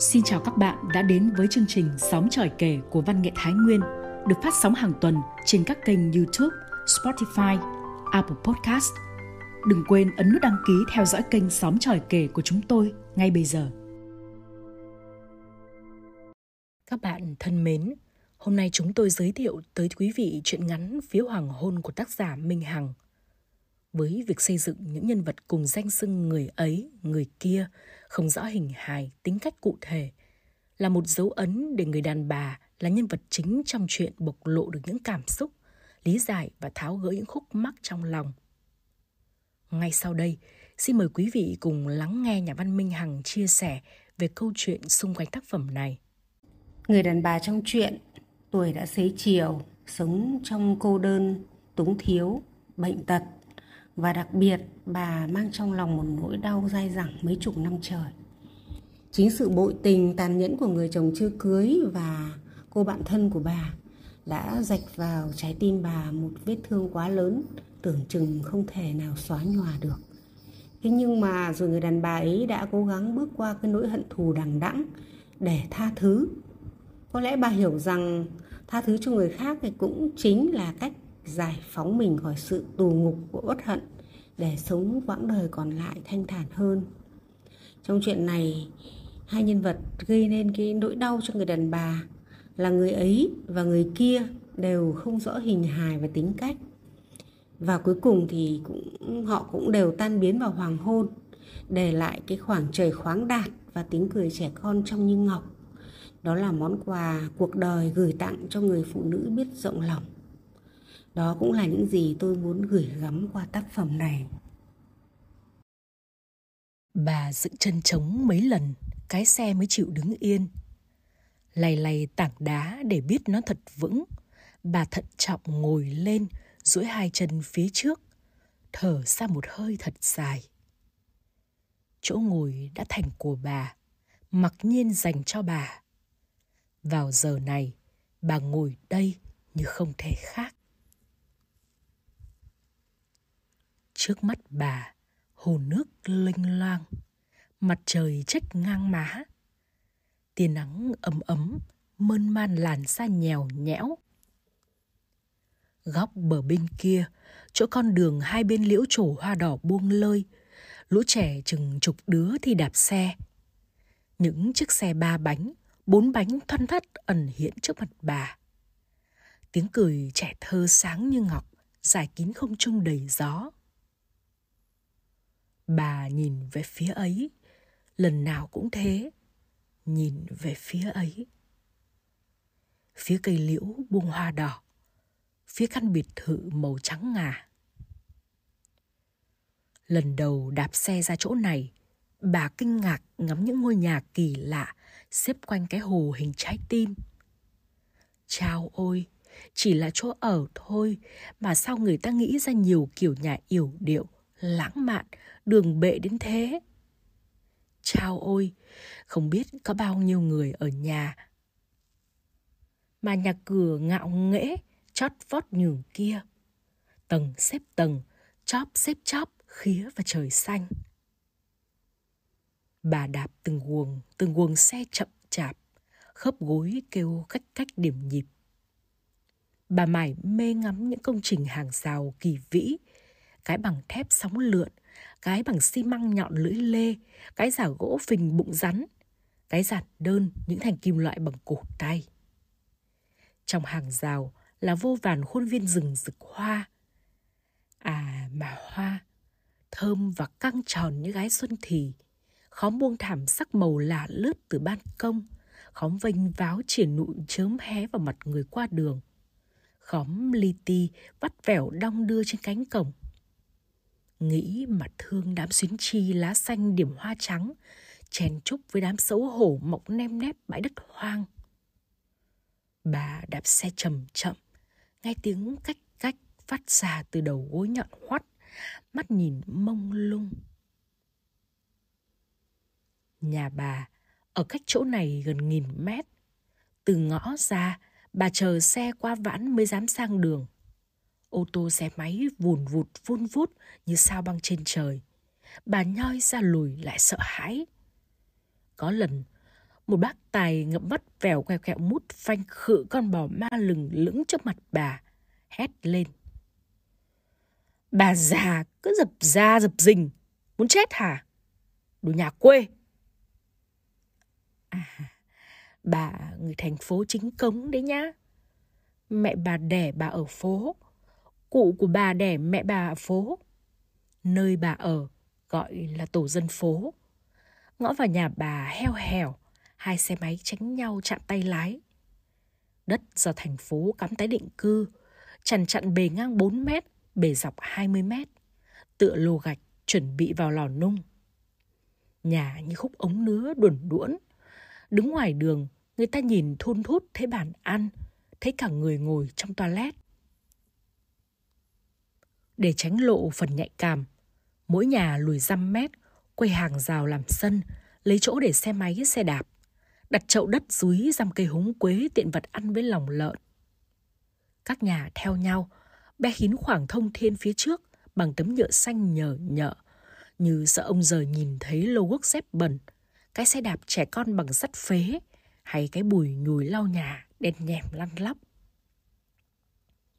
Xin 0.00 0.22
chào 0.22 0.40
các 0.40 0.56
bạn 0.56 0.78
đã 0.94 1.02
đến 1.02 1.30
với 1.36 1.46
chương 1.50 1.64
trình 1.68 1.90
Sóng 1.98 2.28
tròi 2.30 2.50
kể 2.58 2.78
của 2.90 3.00
Văn 3.00 3.22
nghệ 3.22 3.30
Thái 3.34 3.52
Nguyên 3.52 3.80
được 4.28 4.34
phát 4.42 4.54
sóng 4.54 4.74
hàng 4.74 4.92
tuần 5.00 5.16
trên 5.44 5.64
các 5.64 5.78
kênh 5.84 6.12
YouTube, 6.12 6.56
Spotify, 6.86 7.58
Apple 8.12 8.36
Podcast. 8.44 8.92
Đừng 9.68 9.84
quên 9.88 10.16
ấn 10.16 10.32
nút 10.32 10.42
đăng 10.42 10.56
ký 10.66 10.72
theo 10.92 11.04
dõi 11.04 11.22
kênh 11.30 11.50
Sóng 11.50 11.78
tròi 11.78 12.00
kể 12.08 12.28
của 12.32 12.42
chúng 12.42 12.62
tôi 12.68 12.92
ngay 13.16 13.30
bây 13.30 13.44
giờ. 13.44 13.70
Các 16.90 17.00
bạn 17.02 17.34
thân 17.38 17.64
mến, 17.64 17.94
hôm 18.36 18.56
nay 18.56 18.70
chúng 18.72 18.92
tôi 18.92 19.10
giới 19.10 19.32
thiệu 19.32 19.60
tới 19.74 19.88
quý 19.96 20.12
vị 20.16 20.40
truyện 20.44 20.66
ngắn 20.66 21.00
Phía 21.08 21.20
Hoàng 21.20 21.48
hôn 21.48 21.82
của 21.82 21.92
tác 21.92 22.10
giả 22.10 22.36
Minh 22.36 22.60
Hằng. 22.60 22.92
Với 23.98 24.24
việc 24.26 24.40
xây 24.40 24.58
dựng 24.58 24.76
những 24.80 25.06
nhân 25.06 25.22
vật 25.22 25.48
cùng 25.48 25.66
danh 25.66 25.90
xưng 25.90 26.28
người 26.28 26.48
ấy, 26.56 26.90
người 27.02 27.26
kia, 27.40 27.68
không 28.08 28.28
rõ 28.28 28.44
hình 28.44 28.72
hài, 28.74 29.12
tính 29.22 29.38
cách 29.38 29.60
cụ 29.60 29.78
thể, 29.80 30.10
là 30.78 30.88
một 30.88 31.06
dấu 31.06 31.30
ấn 31.30 31.76
để 31.76 31.84
người 31.84 32.00
đàn 32.00 32.28
bà 32.28 32.60
là 32.80 32.88
nhân 32.88 33.06
vật 33.06 33.20
chính 33.30 33.62
trong 33.66 33.86
chuyện 33.88 34.12
bộc 34.18 34.46
lộ 34.46 34.70
được 34.70 34.80
những 34.86 34.98
cảm 34.98 35.22
xúc, 35.26 35.50
lý 36.04 36.18
giải 36.18 36.50
và 36.60 36.70
tháo 36.74 36.96
gỡ 36.96 37.10
những 37.10 37.26
khúc 37.26 37.44
mắc 37.52 37.74
trong 37.82 38.04
lòng. 38.04 38.32
Ngay 39.70 39.92
sau 39.92 40.14
đây, 40.14 40.38
xin 40.78 40.98
mời 40.98 41.08
quý 41.08 41.30
vị 41.32 41.56
cùng 41.60 41.88
lắng 41.88 42.22
nghe 42.22 42.40
nhà 42.40 42.54
văn 42.54 42.76
Minh 42.76 42.90
Hằng 42.90 43.22
chia 43.22 43.46
sẻ 43.46 43.80
về 44.18 44.28
câu 44.34 44.52
chuyện 44.54 44.88
xung 44.88 45.14
quanh 45.14 45.28
tác 45.32 45.44
phẩm 45.44 45.74
này. 45.74 45.98
Người 46.88 47.02
đàn 47.02 47.22
bà 47.22 47.38
trong 47.38 47.62
chuyện, 47.64 47.98
tuổi 48.50 48.72
đã 48.72 48.86
xế 48.86 49.10
chiều, 49.16 49.60
sống 49.86 50.40
trong 50.44 50.76
cô 50.78 50.98
đơn, 50.98 51.44
túng 51.76 51.98
thiếu, 51.98 52.42
bệnh 52.76 53.04
tật 53.04 53.22
và 53.98 54.12
đặc 54.12 54.34
biệt, 54.34 54.60
bà 54.86 55.26
mang 55.26 55.52
trong 55.52 55.72
lòng 55.72 55.96
một 55.96 56.04
nỗi 56.22 56.36
đau 56.36 56.68
dai 56.72 56.90
dẳng 56.90 57.12
mấy 57.22 57.36
chục 57.40 57.58
năm 57.58 57.72
trời. 57.82 58.10
Chính 59.10 59.30
sự 59.30 59.48
bội 59.48 59.74
tình 59.82 60.16
tàn 60.16 60.38
nhẫn 60.38 60.56
của 60.56 60.66
người 60.66 60.88
chồng 60.88 61.12
chưa 61.14 61.30
cưới 61.38 61.80
và 61.92 62.30
cô 62.70 62.84
bạn 62.84 63.02
thân 63.04 63.30
của 63.30 63.40
bà 63.40 63.74
đã 64.26 64.62
rạch 64.62 64.96
vào 64.96 65.30
trái 65.36 65.56
tim 65.60 65.82
bà 65.82 66.10
một 66.10 66.30
vết 66.44 66.56
thương 66.68 66.88
quá 66.92 67.08
lớn, 67.08 67.42
tưởng 67.82 68.00
chừng 68.08 68.42
không 68.42 68.64
thể 68.66 68.92
nào 68.92 69.16
xóa 69.16 69.42
nhòa 69.42 69.72
được. 69.80 70.00
Thế 70.82 70.90
nhưng 70.90 71.20
mà 71.20 71.52
rồi 71.52 71.68
người 71.68 71.80
đàn 71.80 72.02
bà 72.02 72.18
ấy 72.18 72.46
đã 72.46 72.66
cố 72.72 72.84
gắng 72.84 73.14
bước 73.14 73.28
qua 73.36 73.54
cái 73.62 73.70
nỗi 73.72 73.88
hận 73.88 74.02
thù 74.10 74.32
đằng 74.32 74.60
đẵng 74.60 74.84
để 75.40 75.60
tha 75.70 75.92
thứ. 75.96 76.28
Có 77.12 77.20
lẽ 77.20 77.36
bà 77.36 77.48
hiểu 77.48 77.78
rằng 77.78 78.26
tha 78.66 78.80
thứ 78.80 78.96
cho 79.00 79.10
người 79.10 79.28
khác 79.28 79.58
thì 79.62 79.70
cũng 79.78 80.10
chính 80.16 80.54
là 80.54 80.74
cách 80.80 80.92
giải 81.28 81.58
phóng 81.70 81.98
mình 81.98 82.16
khỏi 82.16 82.34
sự 82.36 82.64
tù 82.76 82.90
ngục 82.90 83.16
của 83.32 83.40
uất 83.44 83.64
hận 83.64 83.80
để 84.38 84.56
sống 84.56 85.00
quãng 85.06 85.28
đời 85.28 85.48
còn 85.50 85.70
lại 85.70 86.00
thanh 86.04 86.26
thản 86.26 86.46
hơn. 86.52 86.82
Trong 87.82 88.00
chuyện 88.04 88.26
này, 88.26 88.68
hai 89.26 89.42
nhân 89.42 89.60
vật 89.60 89.76
gây 90.06 90.28
nên 90.28 90.52
cái 90.52 90.74
nỗi 90.74 90.96
đau 90.96 91.20
cho 91.22 91.34
người 91.34 91.46
đàn 91.46 91.70
bà 91.70 92.02
là 92.56 92.70
người 92.70 92.90
ấy 92.90 93.30
và 93.46 93.62
người 93.62 93.90
kia 93.94 94.22
đều 94.56 94.92
không 94.92 95.20
rõ 95.20 95.38
hình 95.38 95.62
hài 95.64 95.98
và 95.98 96.08
tính 96.14 96.32
cách. 96.36 96.56
Và 97.58 97.78
cuối 97.78 97.94
cùng 97.94 98.26
thì 98.28 98.60
cũng 98.64 99.26
họ 99.26 99.48
cũng 99.52 99.72
đều 99.72 99.92
tan 99.98 100.20
biến 100.20 100.38
vào 100.38 100.50
hoàng 100.50 100.76
hôn, 100.76 101.08
để 101.68 101.92
lại 101.92 102.20
cái 102.26 102.38
khoảng 102.38 102.66
trời 102.72 102.90
khoáng 102.90 103.28
đạt 103.28 103.50
và 103.74 103.82
tiếng 103.82 104.08
cười 104.08 104.30
trẻ 104.30 104.50
con 104.54 104.82
trong 104.84 105.06
như 105.06 105.16
ngọc. 105.16 105.44
Đó 106.22 106.34
là 106.34 106.52
món 106.52 106.80
quà 106.84 107.20
cuộc 107.38 107.54
đời 107.54 107.92
gửi 107.94 108.12
tặng 108.18 108.46
cho 108.50 108.60
người 108.60 108.84
phụ 108.92 109.02
nữ 109.04 109.30
biết 109.36 109.46
rộng 109.54 109.80
lòng. 109.80 110.02
Đó 111.18 111.36
cũng 111.40 111.52
là 111.52 111.66
những 111.66 111.86
gì 111.86 112.16
tôi 112.18 112.36
muốn 112.36 112.62
gửi 112.62 112.90
gắm 113.00 113.28
qua 113.32 113.46
tác 113.52 113.64
phẩm 113.72 113.98
này. 113.98 114.26
Bà 116.94 117.32
dựng 117.32 117.56
chân 117.56 117.82
trống 117.82 118.26
mấy 118.26 118.40
lần, 118.40 118.74
cái 119.08 119.24
xe 119.24 119.54
mới 119.54 119.66
chịu 119.66 119.86
đứng 119.90 120.14
yên. 120.20 120.48
Lầy 121.54 121.76
lầy 121.76 122.08
tảng 122.16 122.30
đá 122.38 122.82
để 122.84 123.00
biết 123.00 123.28
nó 123.28 123.40
thật 123.46 123.58
vững. 123.76 124.04
Bà 124.62 124.84
thận 124.84 125.04
trọng 125.16 125.40
ngồi 125.44 125.84
lên, 125.84 126.26
duỗi 126.64 126.84
hai 126.84 127.10
chân 127.12 127.42
phía 127.42 127.68
trước, 127.72 128.00
thở 128.72 129.02
ra 129.06 129.26
một 129.26 129.44
hơi 129.48 129.76
thật 129.78 129.94
dài. 130.00 130.42
Chỗ 132.00 132.16
ngồi 132.18 132.70
đã 132.74 132.84
thành 132.88 133.10
của 133.18 133.36
bà, 133.42 133.76
mặc 134.30 134.54
nhiên 134.62 134.94
dành 134.94 135.24
cho 135.24 135.42
bà. 135.42 135.82
Vào 136.82 137.12
giờ 137.12 137.38
này, 137.38 137.72
bà 138.22 138.38
ngồi 138.38 138.76
đây 138.88 139.14
như 139.54 139.64
không 139.64 139.92
thể 139.98 140.14
khác. 140.16 140.54
Trước 143.98 144.24
mắt 144.24 144.38
bà, 144.50 144.94
hồ 145.34 145.58
nước 145.58 145.84
linh 146.04 146.58
loang, 146.58 146.84
mặt 147.60 147.80
trời 147.84 148.24
trách 148.26 148.42
ngang 148.54 148.90
má. 148.90 149.22
Tia 150.34 150.48
nắng 150.48 150.92
ấm 151.00 151.20
ấm, 151.26 151.58
mơn 151.98 152.28
man 152.28 152.56
làn 152.56 152.84
xa 152.84 153.06
nhèo 153.06 153.48
nhẽo. 153.54 153.98
Góc 155.84 156.10
bờ 156.14 156.42
bên 156.42 156.66
kia, 156.78 157.06
chỗ 157.52 157.66
con 157.70 157.94
đường 157.94 158.20
hai 158.20 158.44
bên 158.44 158.64
liễu 158.64 158.84
trổ 158.88 159.16
hoa 159.20 159.34
đỏ 159.34 159.56
buông 159.62 159.90
lơi, 159.90 160.24
lũ 160.88 161.02
trẻ 161.06 161.40
chừng 161.44 161.80
chục 161.80 161.96
đứa 162.06 162.32
thì 162.42 162.54
đạp 162.54 162.76
xe. 162.76 163.14
Những 164.18 164.52
chiếc 164.52 164.72
xe 164.72 164.94
ba 164.94 165.18
bánh, 165.18 165.52
bốn 165.86 166.12
bánh 166.12 166.38
thoăn 166.48 166.66
thắt 166.66 166.82
ẩn 166.94 167.28
hiện 167.36 167.52
trước 167.62 167.78
mặt 167.80 167.88
bà. 168.02 168.36
Tiếng 169.52 169.68
cười 169.72 170.10
trẻ 170.14 170.34
thơ 170.40 170.66
sáng 170.66 171.08
như 171.08 171.20
ngọc, 171.22 171.44
dài 171.82 172.08
kín 172.16 172.32
không 172.32 172.56
trung 172.56 172.84
đầy 172.84 173.08
gió. 173.08 173.50
Bà 175.68 176.08
nhìn 176.08 176.48
về 176.52 176.62
phía 176.62 176.92
ấy, 176.92 177.30
lần 177.96 178.24
nào 178.24 178.46
cũng 178.46 178.70
thế, 178.70 179.10
nhìn 179.84 180.26
về 180.30 180.54
phía 180.54 180.90
ấy. 180.90 181.26
Phía 182.96 183.18
cây 183.22 183.38
liễu 183.38 183.64
buông 183.90 184.06
hoa 184.06 184.30
đỏ, 184.30 184.62
phía 185.46 185.66
căn 185.66 185.92
biệt 185.92 186.06
thự 186.16 186.48
màu 186.52 186.78
trắng 186.82 187.12
ngà. 187.12 187.48
Lần 189.86 190.16
đầu 190.16 190.50
đạp 190.50 190.74
xe 190.74 191.02
ra 191.02 191.16
chỗ 191.16 191.34
này, 191.34 191.72
bà 192.20 192.48
kinh 192.48 192.76
ngạc 192.76 193.02
ngắm 193.18 193.44
những 193.44 193.60
ngôi 193.60 193.76
nhà 193.76 194.00
kỳ 194.14 194.34
lạ 194.34 194.74
xếp 195.10 195.36
quanh 195.46 195.66
cái 195.66 195.80
hồ 195.80 196.14
hình 196.16 196.32
trái 196.36 196.58
tim. 196.68 196.94
chao 198.26 198.70
ôi, 198.72 199.06
chỉ 199.54 199.74
là 199.74 199.90
chỗ 199.94 200.12
ở 200.20 200.46
thôi 200.54 200.98
mà 201.40 201.54
sao 201.54 201.76
người 201.76 201.98
ta 201.98 202.10
nghĩ 202.10 202.38
ra 202.38 202.52
nhiều 202.52 202.88
kiểu 202.96 203.14
nhà 203.20 203.38
yểu 203.48 203.72
điệu, 203.80 204.06
lãng 204.40 204.72
mạn, 204.74 205.06
đường 205.46 205.80
bệ 205.80 205.98
đến 205.98 206.18
thế. 206.18 206.60
Chao 207.82 208.20
ôi, 208.20 208.54
không 209.06 209.30
biết 209.30 209.46
có 209.64 209.74
bao 209.74 209.94
nhiêu 210.02 210.20
người 210.20 210.52
ở 210.52 210.68
nhà. 210.68 211.16
Mà 213.02 213.14
nhà 213.14 213.32
cửa 213.44 213.78
ngạo 213.78 214.08
nghễ, 214.08 214.56
chót 214.92 215.12
vót 215.28 215.44
nhường 215.50 215.82
kia. 215.94 216.20
Tầng 217.08 217.34
xếp 217.38 217.62
tầng, 217.76 218.02
chóp 218.44 218.68
xếp 218.74 218.98
chóp, 219.04 219.32
khía 219.46 219.88
và 219.96 220.02
trời 220.06 220.30
xanh. 220.30 220.66
Bà 222.82 223.06
đạp 223.06 223.30
từng 223.42 223.60
guồng 223.66 224.00
từng 224.18 224.34
guồng 224.34 224.56
xe 224.56 224.84
chậm 224.90 225.08
chạp, 225.30 225.58
khớp 226.14 226.40
gối 226.40 226.82
kêu 226.90 227.26
cách 227.28 227.42
cách 227.54 227.68
điểm 227.76 228.08
nhịp. 228.08 228.24
Bà 229.68 229.86
mải 229.86 230.16
mê 230.22 230.54
ngắm 230.54 230.88
những 230.88 231.00
công 231.00 231.20
trình 231.22 231.44
hàng 231.44 231.70
rào 231.72 232.14
kỳ 232.20 232.38
vĩ 232.50 232.76
cái 233.48 233.58
bằng 233.58 233.80
thép 233.88 234.06
sóng 234.10 234.38
lượn 234.38 234.68
cái 235.22 235.42
bằng 235.42 235.60
xi 235.60 235.82
măng 235.82 236.14
nhọn 236.14 236.34
lưỡi 236.34 236.54
lê, 236.54 236.94
cái 237.36 237.50
giả 237.50 237.68
gỗ 237.78 237.98
phình 238.06 238.36
bụng 238.36 238.54
rắn, 238.54 238.84
cái 239.48 239.62
giản 239.62 239.84
đơn 239.98 240.30
những 240.46 240.58
thành 240.60 240.76
kim 240.76 240.98
loại 240.98 241.18
bằng 241.18 241.34
cổ 241.44 241.62
tay. 241.78 242.08
Trong 243.46 243.64
hàng 243.64 243.90
rào 243.90 244.32
là 244.60 244.74
vô 244.74 244.96
vàn 245.02 245.24
khuôn 245.24 245.44
viên 245.44 245.66
rừng 245.66 245.96
rực 245.96 246.14
hoa. 246.20 246.68
À 247.78 248.28
mà 248.32 248.56
hoa, 248.72 248.98
thơm 249.70 250.10
và 250.10 250.26
căng 250.40 250.62
tròn 250.66 251.02
như 251.02 251.12
gái 251.12 251.30
xuân 251.30 251.50
thì, 251.62 251.92
khóm 252.50 252.78
buông 252.78 252.96
thảm 252.98 253.26
sắc 253.26 253.54
màu 253.54 253.78
lạ 253.78 254.06
lướt 254.08 254.48
từ 254.48 254.58
ban 254.58 254.78
công, 254.98 255.26
khóm 255.72 255.98
vênh 255.98 256.30
váo 256.30 256.60
triển 256.66 256.96
nụ 256.96 257.14
chớm 257.28 257.56
hé 257.60 257.86
vào 257.86 258.00
mặt 258.00 258.16
người 258.24 258.44
qua 258.50 258.66
đường. 258.70 259.00
Khóm 259.78 260.32
li 260.32 260.54
ti 260.64 260.90
vắt 261.20 261.46
vẻo 261.46 261.70
đong 261.70 262.06
đưa 262.06 262.24
trên 262.24 262.40
cánh 262.42 262.64
cổng, 262.64 262.92
Nghĩ 264.20 264.66
mà 264.68 264.86
thương 264.98 265.34
đám 265.34 265.50
xuyến 265.50 265.76
chi 265.78 266.12
lá 266.12 266.34
xanh 266.34 266.76
điểm 266.76 266.96
hoa 266.96 267.14
trắng, 267.18 267.52
chèn 268.10 268.40
chúc 268.44 268.60
với 268.72 268.82
đám 268.82 268.96
xấu 268.96 269.30
hổ 269.30 269.58
mọc 269.62 269.90
nem 269.90 270.18
nép 270.18 270.36
bãi 270.48 270.60
đất 270.60 270.72
hoang. 270.88 271.24
Bà 272.84 273.22
đạp 273.28 273.46
xe 273.46 273.70
chậm 273.76 274.06
chậm, 274.12 274.36
nghe 275.02 275.14
tiếng 275.22 275.56
cách 275.64 275.76
cách 275.98 276.16
phát 276.46 276.70
ra 276.70 277.02
từ 277.10 277.20
đầu 277.20 277.48
gối 277.52 277.68
nhọn 277.68 277.88
hoắt, 278.08 278.22
mắt 278.92 279.10
nhìn 279.10 279.40
mông 279.46 279.92
lung. 279.92 280.30
Nhà 283.20 283.48
bà 283.48 283.88
ở 284.32 284.44
cách 284.44 284.62
chỗ 284.66 284.84
này 284.84 285.22
gần 285.26 285.48
nghìn 285.48 285.64
mét. 285.84 286.06
Từ 286.84 286.96
ngõ 286.96 287.34
ra, 287.38 287.78
bà 288.12 288.28
chờ 288.28 288.60
xe 288.60 288.92
qua 288.98 289.14
vãn 289.14 289.56
mới 289.56 289.66
dám 289.66 289.88
sang 289.88 290.20
đường 290.20 290.46
ô 291.30 291.46
tô 291.52 291.70
xe 291.70 291.88
máy 291.96 292.26
vùn 292.38 292.64
vụt 292.64 292.88
vun 293.06 293.26
vút 293.26 293.52
như 293.86 293.94
sao 293.96 294.22
băng 294.22 294.40
trên 294.40 294.62
trời. 294.64 295.00
Bà 295.66 295.82
nhoi 295.82 296.20
ra 296.20 296.40
lùi 296.40 296.76
lại 296.76 296.98
sợ 296.98 297.16
hãi. 297.20 297.66
Có 298.76 298.90
lần, 298.90 299.24
Một 299.86 299.96
bác 299.96 300.16
tài 300.32 300.64
ngậm 300.64 300.88
mắt 300.88 301.02
vèo 301.20 301.42
quẹo 301.42 301.58
quẹo 301.58 301.78
mút 301.78 302.04
phanh 302.08 302.42
khự 302.48 302.84
con 302.90 303.10
bò 303.10 303.26
ma 303.26 303.48
lừng 303.58 303.90
lững 303.92 304.24
trước 304.24 304.46
mặt 304.46 304.56
bà, 304.72 305.02
hét 305.48 305.70
lên. 305.82 306.06
Bà 307.92 308.14
già 308.14 308.64
cứ 308.82 308.94
dập 308.98 309.08
ra 309.20 309.60
dập 309.60 309.72
dình, 309.78 310.10
muốn 310.58 310.68
chết 310.68 310.92
hả? 310.92 311.24
Đồ 312.02 312.12
nhà 312.12 312.30
quê. 312.30 312.66
À, 314.68 315.10
bà 315.82 316.12
người 316.40 316.54
thành 316.58 316.76
phố 316.76 317.04
chính 317.08 317.30
cống 317.30 317.70
đấy 317.70 317.82
nhá. 317.82 318.02
Mẹ 319.10 319.36
bà 319.36 319.56
đẻ 319.56 319.92
bà 319.92 320.06
ở 320.06 320.24
phố, 320.24 320.76
cụ 321.50 321.74
của 321.78 321.86
bà 321.86 322.12
đẻ 322.12 322.38
mẹ 322.38 322.62
bà 322.62 322.88
ở 322.88 322.94
phố. 322.94 323.38
Nơi 324.24 324.56
bà 324.56 324.72
ở 324.72 325.08
gọi 325.48 325.88
là 325.98 326.06
tổ 326.06 326.28
dân 326.28 326.48
phố. 326.48 326.94
Ngõ 327.78 327.92
vào 327.92 328.08
nhà 328.08 328.28
bà 328.36 328.64
heo 328.64 328.92
hẻo, 328.92 329.34
hai 329.76 329.98
xe 329.98 330.16
máy 330.20 330.38
tránh 330.42 330.74
nhau 330.74 331.00
chạm 331.02 331.20
tay 331.26 331.42
lái. 331.42 331.80
Đất 332.86 333.00
do 333.14 333.32
thành 333.36 333.56
phố 333.56 333.94
cắm 333.98 334.14
tái 334.14 334.28
định 334.28 334.48
cư, 334.58 334.86
chằn 335.42 335.66
chặn 335.66 335.94
bề 335.94 336.08
ngang 336.08 336.36
4 336.36 336.64
mét, 336.64 336.84
bề 337.14 337.34
dọc 337.34 337.54
20 337.58 338.02
mét, 338.02 338.28
tựa 338.98 339.14
lô 339.14 339.36
gạch 339.38 339.58
chuẩn 339.86 340.16
bị 340.16 340.32
vào 340.32 340.50
lò 340.50 340.68
nung. 340.68 340.96
Nhà 342.22 342.60
như 342.60 342.74
khúc 342.74 342.98
ống 342.98 343.24
nứa 343.24 343.54
đuẩn 343.56 343.88
đuỗn. 343.88 344.16
Đứng 344.90 345.10
ngoài 345.10 345.32
đường, 345.32 345.66
người 345.96 346.06
ta 346.06 346.20
nhìn 346.20 346.56
thun 346.58 346.82
thút 346.82 347.04
thấy 347.14 347.26
bàn 347.26 347.52
ăn, 347.62 347.88
thấy 348.40 348.52
cả 348.52 348.68
người 348.68 348.98
ngồi 348.98 349.28
trong 349.36 349.54
toilet. 349.54 349.94
Để 352.58 352.72
tránh 352.72 353.00
lộ 353.00 353.30
phần 353.30 353.56
nhạy 353.56 353.70
cảm, 353.78 354.04
mỗi 354.68 354.86
nhà 354.86 355.18
lùi 355.18 355.38
dăm 355.38 355.72
mét, 355.72 355.90
quay 356.34 356.50
hàng 356.50 356.80
rào 356.80 357.06
làm 357.06 357.22
sân, 357.28 357.60
lấy 358.04 358.18
chỗ 358.18 358.40
để 358.40 358.52
xe 358.52 358.72
máy, 358.72 359.04
xe 359.04 359.22
đạp, 359.22 359.46
đặt 360.10 360.28
chậu 360.28 360.46
đất 360.46 360.62
dưới 360.68 361.10
răm 361.14 361.30
cây 361.30 361.46
húng 361.46 361.74
quế 361.74 362.08
tiện 362.14 362.30
vật 362.30 362.52
ăn 362.52 362.72
với 362.72 362.82
lòng 362.82 363.08
lợn. 363.08 363.36
Các 364.64 364.82
nhà 364.82 365.10
theo 365.14 365.36
nhau, 365.36 365.70
bé 366.18 366.32
hín 366.36 366.56
khoảng 366.56 366.86
thông 366.86 367.10
thiên 367.14 367.36
phía 367.36 367.52
trước 367.52 367.82
bằng 368.16 368.34
tấm 368.34 368.54
nhựa 368.54 368.70
xanh 368.70 369.14
nhờ 369.14 369.36
nhợ, 369.40 369.74
như 370.38 370.64
sợ 370.66 370.82
ông 370.82 371.02
giờ 371.02 371.20
nhìn 371.20 371.56
thấy 371.60 371.86
lô 371.86 372.02
quốc 372.02 372.24
dép 372.24 372.44
bẩn, 372.52 372.78
cái 373.34 373.46
xe 373.46 373.60
đạp 373.60 373.80
trẻ 373.86 374.04
con 374.04 374.36
bằng 374.36 374.52
sắt 374.52 374.70
phế, 374.76 375.18
hay 375.62 375.88
cái 375.92 376.02
bùi 376.02 376.30
nhùi 376.34 376.64
lau 376.64 376.86
nhà 376.86 377.26
đen 377.40 377.54
nhèm 377.58 377.84
lăn 377.92 378.08
lóc. 378.18 378.36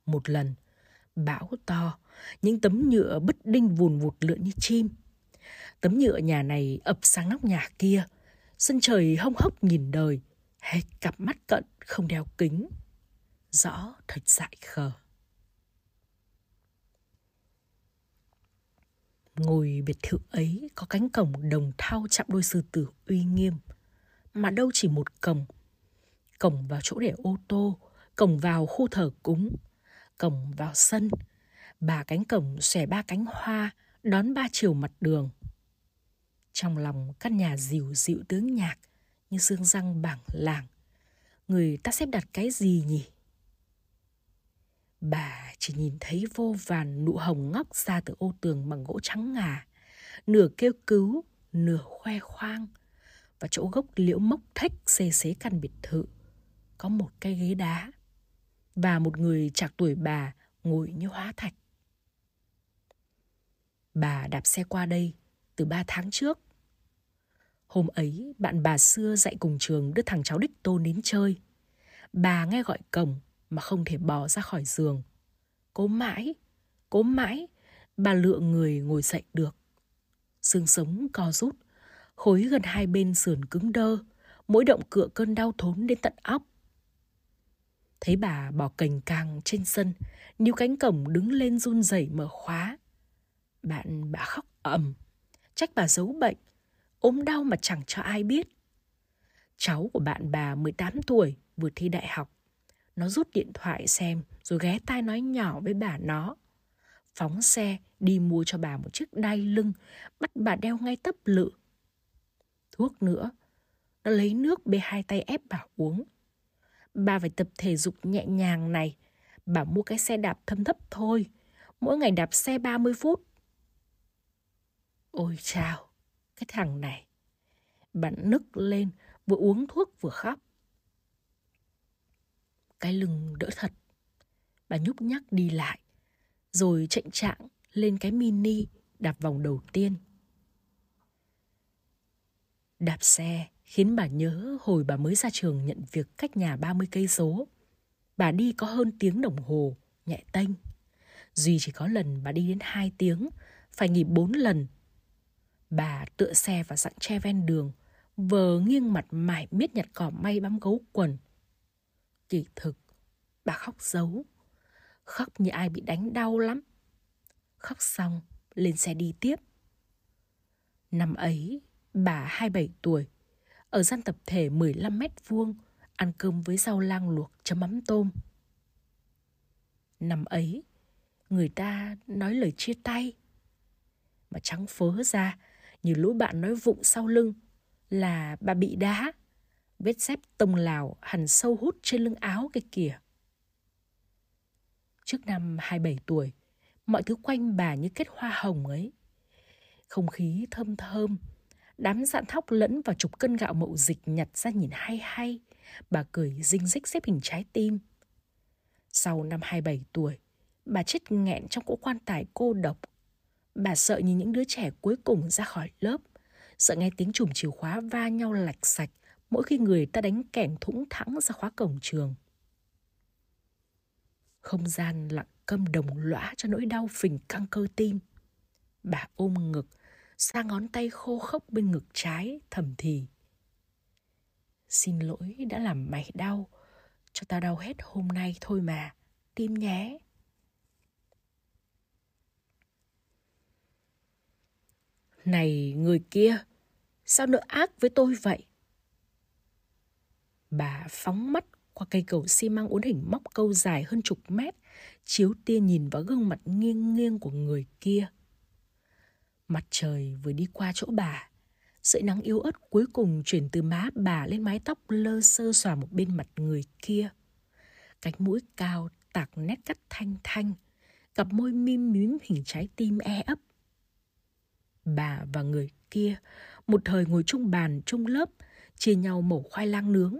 Một 0.06 0.30
lần, 0.30 0.54
bão 1.26 1.50
to, 1.66 1.98
những 2.42 2.60
tấm 2.60 2.90
nhựa 2.90 3.20
bứt 3.20 3.46
đinh 3.46 3.76
vùn 3.76 4.00
vụt 4.00 4.16
lượn 4.20 4.44
như 4.44 4.52
chim. 4.60 4.90
Tấm 5.82 6.00
nhựa 6.00 6.18
nhà 6.18 6.44
này 6.44 6.80
ập 6.84 7.00
sang 7.02 7.30
nóc 7.30 7.44
nhà 7.44 7.70
kia, 7.80 8.04
sân 8.58 8.80
trời 8.82 9.16
hông 9.16 9.34
hốc 9.38 9.64
nhìn 9.64 9.92
đời, 9.92 10.22
hết 10.60 10.82
cặp 11.02 11.20
mắt 11.20 11.38
cận 11.48 11.64
không 11.80 12.08
đeo 12.08 12.26
kính. 12.38 12.68
Rõ 13.52 13.96
thật 14.08 14.22
dại 14.26 14.56
khờ. 14.66 14.92
Ngồi 19.36 19.82
biệt 19.86 19.98
thự 20.04 20.18
ấy 20.32 20.70
có 20.76 20.86
cánh 20.90 21.10
cổng 21.10 21.50
đồng 21.50 21.72
thau 21.78 22.06
chạm 22.10 22.26
đôi 22.30 22.44
sư 22.44 22.64
tử 22.72 22.88
uy 23.08 23.24
nghiêm, 23.24 23.54
mà 24.34 24.50
đâu 24.50 24.72
chỉ 24.74 24.88
một 24.88 25.22
cổng. 25.22 25.46
Cổng 26.40 26.68
vào 26.68 26.80
chỗ 26.84 27.00
để 27.00 27.14
ô 27.18 27.38
tô, 27.48 27.80
cổng 28.16 28.40
vào 28.40 28.66
khu 28.66 28.88
thờ 28.88 29.12
cúng, 29.24 29.56
cổng 30.20 30.52
vào 30.58 30.72
sân, 30.74 31.10
bà 31.80 32.04
cánh 32.04 32.26
cổng 32.26 32.62
xòe 32.62 32.86
ba 32.86 33.02
cánh 33.02 33.26
hoa 33.32 33.72
đón 34.04 34.34
ba 34.34 34.48
chiều 34.52 34.74
mặt 34.74 34.92
đường. 35.02 35.30
Trong 36.54 36.78
lòng 36.78 37.14
căn 37.20 37.38
nhà 37.38 37.58
dịu 37.58 37.94
dịu 37.94 38.24
tướng 38.28 38.56
nhạc 38.56 38.76
như 39.30 39.38
xương 39.38 39.66
răng 39.66 40.02
bảng 40.02 40.20
làng. 40.32 40.66
Người 41.48 41.78
ta 41.78 41.92
xếp 41.92 42.06
đặt 42.06 42.28
cái 42.34 42.50
gì 42.52 42.84
nhỉ? 42.88 43.06
Bà 45.02 45.54
chỉ 45.58 45.74
nhìn 45.74 45.98
thấy 46.00 46.26
vô 46.36 46.56
vàn 46.66 47.06
nụ 47.06 47.18
hồng 47.18 47.52
ngóc 47.52 47.76
ra 47.76 48.02
từ 48.02 48.16
ô 48.18 48.34
tường 48.42 48.70
bằng 48.70 48.84
gỗ 48.84 49.00
trắng 49.04 49.34
ngà, 49.34 49.66
nửa 50.28 50.48
kêu 50.58 50.72
cứu, 50.88 51.24
nửa 51.52 51.80
khoe 51.84 52.20
khoang. 52.20 52.68
Và 53.40 53.48
chỗ 53.52 53.70
gốc 53.72 53.86
liễu 53.96 54.20
mốc 54.20 54.40
thách 54.56 54.72
xê 54.86 55.12
xế 55.12 55.36
căn 55.40 55.62
biệt 55.62 55.72
thự, 55.82 56.06
có 56.78 56.90
một 56.90 57.10
cái 57.20 57.36
ghế 57.36 57.54
đá. 57.54 57.92
Và 58.82 59.00
một 59.00 59.18
người 59.18 59.52
chạc 59.54 59.74
tuổi 59.78 59.96
bà 59.96 60.34
ngồi 60.64 60.92
như 60.92 61.08
hóa 61.08 61.34
thạch. 61.38 61.54
Bà 63.94 64.28
đạp 64.28 64.48
xe 64.48 64.64
qua 64.64 64.86
đây 64.86 65.14
từ 65.56 65.66
ba 65.66 65.84
tháng 65.88 66.12
trước. 66.12 66.40
Hôm 67.68 67.88
ấy, 67.88 68.34
bạn 68.38 68.64
bà 68.64 68.78
xưa 68.78 69.16
dạy 69.16 69.36
cùng 69.40 69.58
trường 69.60 69.94
đưa 69.94 70.02
thằng 70.06 70.24
cháu 70.24 70.38
đích 70.38 70.64
tôn 70.64 70.84
đến 70.84 71.00
chơi. 71.04 71.42
Bà 72.14 72.46
nghe 72.46 72.64
gọi 72.64 72.78
cổng 72.92 73.20
mà 73.50 73.62
không 73.62 73.86
thể 73.86 73.98
bỏ 73.98 74.28
ra 74.28 74.42
khỏi 74.42 74.66
giường. 74.66 75.04
Cố 75.74 75.88
mãi, 75.88 76.36
cố 76.90 77.04
mãi, 77.04 77.48
bà 77.98 78.14
lựa 78.14 78.40
người 78.40 78.80
ngồi 78.80 79.02
dậy 79.02 79.24
được. 79.34 79.56
Xương 80.42 80.68
sống 80.68 81.08
co 81.14 81.32
rút, 81.32 81.56
khối 82.16 82.44
gần 82.44 82.62
hai 82.64 82.88
bên 82.88 83.16
sườn 83.16 83.46
cứng 83.46 83.72
đơ, 83.72 83.98
mỗi 84.48 84.66
động 84.66 84.82
cựa 84.90 85.08
cơn 85.14 85.36
đau 85.36 85.54
thốn 85.58 85.88
đến 85.88 85.98
tận 86.02 86.14
óc. 86.24 86.44
Thấy 88.02 88.16
bà 88.16 88.52
bỏ 88.52 88.70
cành 88.78 89.02
càng 89.02 89.42
trên 89.46 89.66
sân, 89.66 89.94
níu 90.40 90.54
cánh 90.54 90.78
cổng 90.78 91.14
đứng 91.14 91.32
lên 91.32 91.60
run 91.60 91.84
rẩy 91.84 92.10
mở 92.10 92.28
khóa. 92.28 92.78
Bạn 93.64 94.12
bà 94.12 94.26
khóc 94.26 94.46
ầm, 94.62 94.94
trách 95.56 95.70
bà 95.76 95.88
giấu 95.88 96.14
bệnh, 96.14 96.38
ốm 97.00 97.26
đau 97.26 97.44
mà 97.44 97.58
chẳng 97.62 97.82
cho 97.88 98.02
ai 98.02 98.24
biết. 98.24 98.48
Cháu 99.58 99.90
của 99.94 100.00
bạn 100.00 100.32
bà 100.32 100.56
18 100.56 101.02
tuổi 101.02 101.36
vừa 101.58 101.70
thi 101.76 101.90
đại 101.90 102.08
học. 102.08 102.32
Nó 102.96 103.10
rút 103.10 103.30
điện 103.34 103.52
thoại 103.54 103.88
xem 103.88 104.24
rồi 104.44 104.60
ghé 104.62 104.80
tai 104.86 105.02
nói 105.02 105.22
nhỏ 105.22 105.60
với 105.60 105.74
bà 105.74 105.98
nó. 105.98 106.36
Phóng 107.16 107.42
xe 107.42 107.78
đi 108.00 108.20
mua 108.20 108.44
cho 108.44 108.58
bà 108.58 108.78
một 108.78 108.94
chiếc 108.94 109.14
đai 109.14 109.38
lưng, 109.38 109.74
bắt 110.20 110.32
bà 110.36 110.56
đeo 110.56 110.78
ngay 110.78 110.96
tấp 110.96 111.16
lự. 111.26 111.50
Thuốc 112.72 113.04
nữa, 113.04 113.32
nó 114.04 114.12
lấy 114.12 114.34
nước 114.34 114.66
bê 114.66 114.80
hai 114.82 115.04
tay 115.04 115.22
ép 115.22 115.42
bà 115.50 115.66
uống. 115.76 116.04
Bà 116.94 117.20
phải 117.20 117.30
tập 117.30 117.48
thể 117.58 117.76
dục 117.76 117.96
nhẹ 118.04 118.26
nhàng 118.26 118.72
này. 118.72 118.96
Bà 119.46 119.64
mua 119.64 119.82
cái 119.82 119.98
xe 119.98 120.18
đạp 120.18 120.40
thâm 120.48 120.64
thấp 120.64 120.78
thôi. 120.92 121.30
Mỗi 121.82 121.98
ngày 121.98 122.12
đạp 122.12 122.34
xe 122.34 122.58
30 122.58 122.94
phút. 122.94 123.24
Ôi 125.12 125.38
chào, 125.42 125.90
cái 126.36 126.46
thằng 126.48 126.82
này. 126.82 127.06
Bà 127.94 128.10
nức 128.18 128.58
lên, 128.58 128.90
vừa 129.28 129.38
uống 129.38 129.66
thuốc 129.68 130.02
vừa 130.02 130.10
khóc. 130.10 130.40
Cái 132.80 132.94
lưng 132.94 133.34
đỡ 133.40 133.50
thật. 133.56 133.72
Bà 134.70 134.78
nhúc 134.78 135.02
nhắc 135.02 135.24
đi 135.32 135.50
lại, 135.50 135.80
rồi 136.52 136.88
chạy 136.90 137.04
trạng 137.12 137.48
lên 137.74 137.98
cái 137.98 138.12
mini 138.12 138.68
đạp 139.00 139.16
vòng 139.20 139.44
đầu 139.44 139.62
tiên. 139.74 139.96
Đạp 142.80 142.98
xe 143.02 143.48
khiến 143.70 143.96
bà 143.96 144.08
nhớ 144.08 144.58
hồi 144.62 144.84
bà 144.84 144.98
mới 144.98 145.16
ra 145.16 145.30
trường 145.30 145.66
nhận 145.66 145.84
việc 145.92 146.08
cách 146.18 146.38
nhà 146.38 146.56
30 146.56 146.88
cây 146.92 147.08
số. 147.08 147.48
Bà 148.18 148.32
đi 148.32 148.54
có 148.54 148.68
hơn 148.68 148.92
tiếng 149.00 149.22
đồng 149.22 149.38
hồ, 149.38 149.78
nhẹ 150.06 150.24
tênh. 150.32 150.50
Duy 151.34 151.58
chỉ 151.60 151.72
có 151.72 151.88
lần 151.88 152.24
bà 152.24 152.32
đi 152.32 152.48
đến 152.48 152.58
2 152.62 152.92
tiếng, 152.98 153.30
phải 153.72 153.90
nghỉ 153.90 154.04
4 154.04 154.32
lần. 154.32 154.68
Bà 155.70 156.06
tựa 156.18 156.34
xe 156.34 156.64
vào 156.64 156.78
dặng 156.78 156.94
tre 157.00 157.20
ven 157.20 157.46
đường, 157.46 157.72
vờ 158.18 158.60
nghiêng 158.60 158.94
mặt 158.94 159.06
mải 159.12 159.48
miết 159.52 159.76
nhặt 159.76 159.88
cỏ 159.94 160.10
may 160.10 160.40
bám 160.40 160.60
gấu 160.60 160.82
quần. 160.92 161.18
Kỳ 162.30 162.46
thực, 162.56 162.78
bà 163.46 163.54
khóc 163.54 163.76
giấu. 163.80 164.26
Khóc 165.04 165.40
như 165.40 165.50
ai 165.50 165.70
bị 165.70 165.82
đánh 165.82 166.14
đau 166.14 166.40
lắm. 166.40 166.62
Khóc 167.58 167.78
xong, 167.80 168.22
lên 168.56 168.78
xe 168.78 168.94
đi 168.94 169.14
tiếp. 169.20 169.36
Năm 170.92 171.14
ấy, 171.14 171.62
bà 171.94 172.26
27 172.30 172.70
tuổi, 172.82 173.08
ở 173.70 173.84
gian 173.84 174.02
tập 174.02 174.16
thể 174.26 174.50
15 174.50 175.00
mét 175.00 175.12
vuông, 175.28 175.54
ăn 175.96 176.12
cơm 176.18 176.42
với 176.42 176.58
rau 176.58 176.80
lang 176.80 177.10
luộc 177.10 177.32
chấm 177.44 177.60
mắm 177.60 177.82
tôm. 177.82 178.10
Năm 180.00 180.26
ấy, 180.26 180.64
người 181.30 181.50
ta 181.50 181.96
nói 182.08 182.34
lời 182.34 182.54
chia 182.58 182.74
tay. 182.84 183.14
Mà 184.32 184.40
trắng 184.44 184.68
phớ 184.68 185.04
ra, 185.04 185.38
như 185.84 185.94
lũ 185.94 186.14
bạn 186.14 186.42
nói 186.42 186.56
vụng 186.56 186.84
sau 186.84 187.08
lưng, 187.08 187.34
là 187.90 188.38
bà 188.40 188.54
bị 188.54 188.76
đá. 188.76 189.12
Vết 189.80 190.02
dép 190.02 190.20
tông 190.38 190.56
lào 190.56 190.98
hẳn 191.02 191.28
sâu 191.28 191.58
hút 191.62 191.76
trên 191.84 192.02
lưng 192.02 192.16
áo 192.16 192.50
cái 192.54 192.64
kìa. 192.72 193.00
Trước 195.06 195.26
năm 195.26 195.58
27 195.60 195.98
tuổi, 196.06 196.32
mọi 196.86 197.04
thứ 197.04 197.16
quanh 197.16 197.58
bà 197.58 197.76
như 197.76 197.90
kết 197.96 198.08
hoa 198.12 198.32
hồng 198.42 198.68
ấy. 198.68 198.92
Không 199.88 200.08
khí 200.08 200.48
thơm 200.52 200.76
thơm, 200.76 201.18
đám 201.80 202.06
dạn 202.06 202.26
thóc 202.26 202.52
lẫn 202.52 202.82
vào 202.82 202.94
chục 202.94 203.20
cân 203.20 203.36
gạo 203.36 203.54
mậu 203.54 203.78
dịch 203.78 204.00
nhặt 204.06 204.38
ra 204.38 204.52
nhìn 204.52 204.70
hay 204.74 204.98
hay. 205.04 205.40
Bà 205.90 206.04
cười 206.12 206.38
rinh 206.44 206.68
rích 206.68 206.88
xếp 206.88 207.06
hình 207.06 207.20
trái 207.24 207.46
tim. 207.54 207.80
Sau 208.94 209.24
năm 209.24 209.40
27 209.44 209.82
tuổi, 209.94 210.18
bà 210.66 210.84
chết 210.84 211.12
nghẹn 211.12 211.48
trong 211.48 211.66
cỗ 211.66 211.76
quan 211.76 212.00
tài 212.00 212.26
cô 212.34 212.54
độc. 212.54 212.78
Bà 213.56 213.76
sợ 213.76 213.98
nhìn 213.98 214.18
những 214.18 214.32
đứa 214.32 214.44
trẻ 214.44 214.70
cuối 214.82 214.96
cùng 215.04 215.30
ra 215.30 215.44
khỏi 215.44 215.70
lớp, 215.80 215.98
sợ 216.58 216.76
nghe 216.76 216.90
tiếng 216.98 217.12
chùm 217.12 217.30
chìa 217.34 217.50
khóa 217.50 217.82
va 217.82 218.08
nhau 218.08 218.34
lạch 218.34 218.66
sạch, 218.66 218.90
mỗi 219.30 219.44
khi 219.44 219.58
người 219.58 219.86
ta 219.86 220.02
đánh 220.02 220.24
kẻng 220.24 220.56
thủng 220.62 220.86
thẳng 220.90 221.20
ra 221.22 221.34
khóa 221.34 221.50
cổng 221.56 221.80
trường. 221.82 222.16
Không 224.42 224.68
gian 224.68 225.08
lặng 225.08 225.28
câm 225.46 225.72
đồng 225.72 225.98
lõa 225.98 226.34
cho 226.38 226.50
nỗi 226.50 226.66
đau 226.66 226.88
phình 226.92 227.20
căng 227.30 227.48
cơ 227.48 227.68
tim. 227.76 228.00
Bà 228.84 229.08
ôm 229.16 229.52
ngực, 229.52 229.68
xa 230.20 230.44
ngón 230.44 230.68
tay 230.68 230.90
khô 230.90 231.20
khốc 231.20 231.50
bên 231.50 231.72
ngực 231.72 231.86
trái, 231.94 232.40
thầm 232.52 232.74
thì. 232.78 233.06
Xin 234.70 235.00
lỗi 235.00 235.46
đã 235.50 235.60
làm 235.60 235.92
mày 235.92 236.12
đau, 236.14 236.48
cho 237.14 237.24
tao 237.28 237.40
đau 237.40 237.56
hết 237.56 237.78
hôm 237.82 238.08
nay 238.08 238.36
thôi 238.42 238.62
mà, 238.62 238.96
tim 239.36 239.54
nhé. 239.54 239.98
Này 245.26 245.74
người 245.78 246.04
kia, 246.12 246.38
sao 247.06 247.28
nỡ 247.28 247.42
ác 247.48 247.72
với 247.82 247.90
tôi 247.90 248.16
vậy? 248.22 248.46
Bà 250.52 250.88
phóng 250.90 251.34
mắt 251.34 251.46
qua 251.74 251.88
cây 251.90 252.04
cầu 252.08 252.28
xi 252.28 252.50
măng 252.50 252.68
uốn 252.68 252.82
hình 252.82 253.04
móc 253.08 253.22
câu 253.34 253.54
dài 253.54 253.84
hơn 253.84 254.02
chục 254.02 254.20
mét, 254.28 254.56
chiếu 255.04 255.34
tia 255.46 255.60
nhìn 255.60 255.90
vào 255.90 256.04
gương 256.04 256.30
mặt 256.30 256.40
nghiêng 256.46 256.96
nghiêng 256.96 257.20
của 257.20 257.32
người 257.32 257.66
kia. 257.82 258.08
Mặt 259.50 259.66
trời 259.70 260.16
vừa 260.24 260.32
đi 260.32 260.48
qua 260.54 260.72
chỗ 260.76 260.88
bà, 260.92 261.30
sợi 261.84 262.02
nắng 262.02 262.22
yếu 262.22 262.40
ớt 262.40 262.70
cuối 262.70 262.86
cùng 262.94 263.22
chuyển 263.26 263.50
từ 263.50 263.62
má 263.62 263.90
bà 263.96 264.26
lên 264.28 264.42
mái 264.42 264.60
tóc 264.60 264.80
lơ 264.90 265.22
sơ 265.22 265.54
xòa 265.54 265.76
một 265.76 265.92
bên 265.92 266.18
mặt 266.18 266.28
người 266.36 266.64
kia. 266.82 267.10
Cánh 268.02 268.14
mũi 268.20 268.40
cao 268.58 268.90
tạc 269.14 269.30
nét 269.36 269.56
cắt 269.66 269.78
thanh 269.90 270.16
thanh, 270.24 270.54
cặp 271.16 271.34
môi 271.34 271.52
mim 271.52 271.92
mím 271.92 272.18
hình 272.24 272.44
trái 272.46 272.68
tim 272.76 272.98
e 272.98 273.22
ấp. 273.22 273.40
Bà 274.86 275.26
và 275.34 275.42
người 275.42 275.70
kia 275.92 276.18
một 276.68 276.82
thời 276.86 277.06
ngồi 277.06 277.24
chung 277.24 277.52
bàn 277.52 277.82
chung 277.86 278.06
lớp, 278.06 278.30
chia 278.78 278.96
nhau 278.96 279.22
mổ 279.22 279.42
khoai 279.42 279.68
lang 279.68 279.94
nướng. 279.94 280.18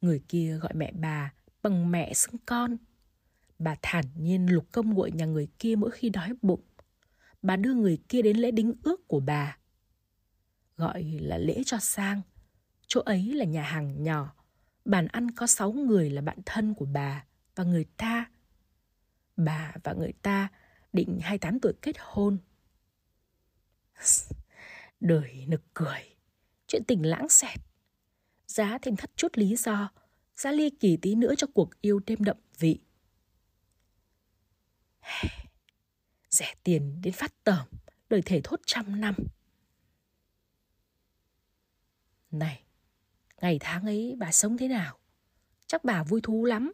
Người 0.00 0.22
kia 0.28 0.58
gọi 0.58 0.74
mẹ 0.74 0.92
bà 0.92 1.32
bằng 1.62 1.90
mẹ 1.90 2.14
xưng 2.14 2.36
con. 2.46 2.76
Bà 3.58 3.76
thản 3.82 4.04
nhiên 4.16 4.52
lục 4.52 4.66
công 4.72 4.94
nguội 4.94 5.10
nhà 5.10 5.24
người 5.24 5.48
kia 5.58 5.76
mỗi 5.76 5.90
khi 5.90 6.08
đói 6.08 6.32
bụng. 6.42 6.60
Bà 7.42 7.56
đưa 7.56 7.74
người 7.74 7.98
kia 8.08 8.22
đến 8.22 8.36
lễ 8.36 8.50
đính 8.50 8.74
ước 8.82 9.08
của 9.08 9.20
bà. 9.20 9.58
Gọi 10.76 11.02
là 11.20 11.38
lễ 11.38 11.62
cho 11.66 11.78
sang. 11.78 12.22
Chỗ 12.86 13.00
ấy 13.00 13.32
là 13.34 13.44
nhà 13.44 13.62
hàng 13.62 14.02
nhỏ. 14.02 14.34
Bàn 14.84 15.06
ăn 15.06 15.30
có 15.30 15.46
sáu 15.46 15.72
người 15.72 16.10
là 16.10 16.22
bạn 16.22 16.38
thân 16.46 16.74
của 16.74 16.86
bà 16.86 17.24
và 17.54 17.64
người 17.64 17.84
ta. 17.96 18.30
Bà 19.36 19.72
và 19.84 19.92
người 19.92 20.12
ta 20.22 20.48
định 20.92 21.18
28 21.22 21.60
tuổi 21.60 21.72
kết 21.82 21.96
hôn. 21.98 22.38
Đời 25.00 25.44
nực 25.48 25.62
cười. 25.74 26.16
Chuyện 26.66 26.84
tình 26.84 27.06
lãng 27.06 27.28
xẹt 27.28 27.60
giá 28.50 28.78
thêm 28.78 28.96
thắt 28.96 29.10
chút 29.16 29.38
lý 29.38 29.56
do, 29.56 29.90
giá 30.34 30.52
ly 30.52 30.70
kỳ 30.70 30.96
tí 30.96 31.14
nữa 31.14 31.34
cho 31.34 31.46
cuộc 31.54 31.80
yêu 31.80 32.00
thêm 32.06 32.24
đậm 32.24 32.36
vị. 32.58 32.80
Rẻ 36.30 36.54
tiền 36.64 37.00
đến 37.02 37.14
phát 37.14 37.44
tởm, 37.44 37.66
đời 38.08 38.22
thể 38.26 38.40
thốt 38.44 38.60
trăm 38.66 39.00
năm. 39.00 39.14
Này, 42.30 42.64
ngày 43.40 43.58
tháng 43.60 43.84
ấy 43.84 44.14
bà 44.18 44.32
sống 44.32 44.58
thế 44.58 44.68
nào? 44.68 44.98
Chắc 45.66 45.84
bà 45.84 46.02
vui 46.02 46.20
thú 46.20 46.44
lắm. 46.44 46.72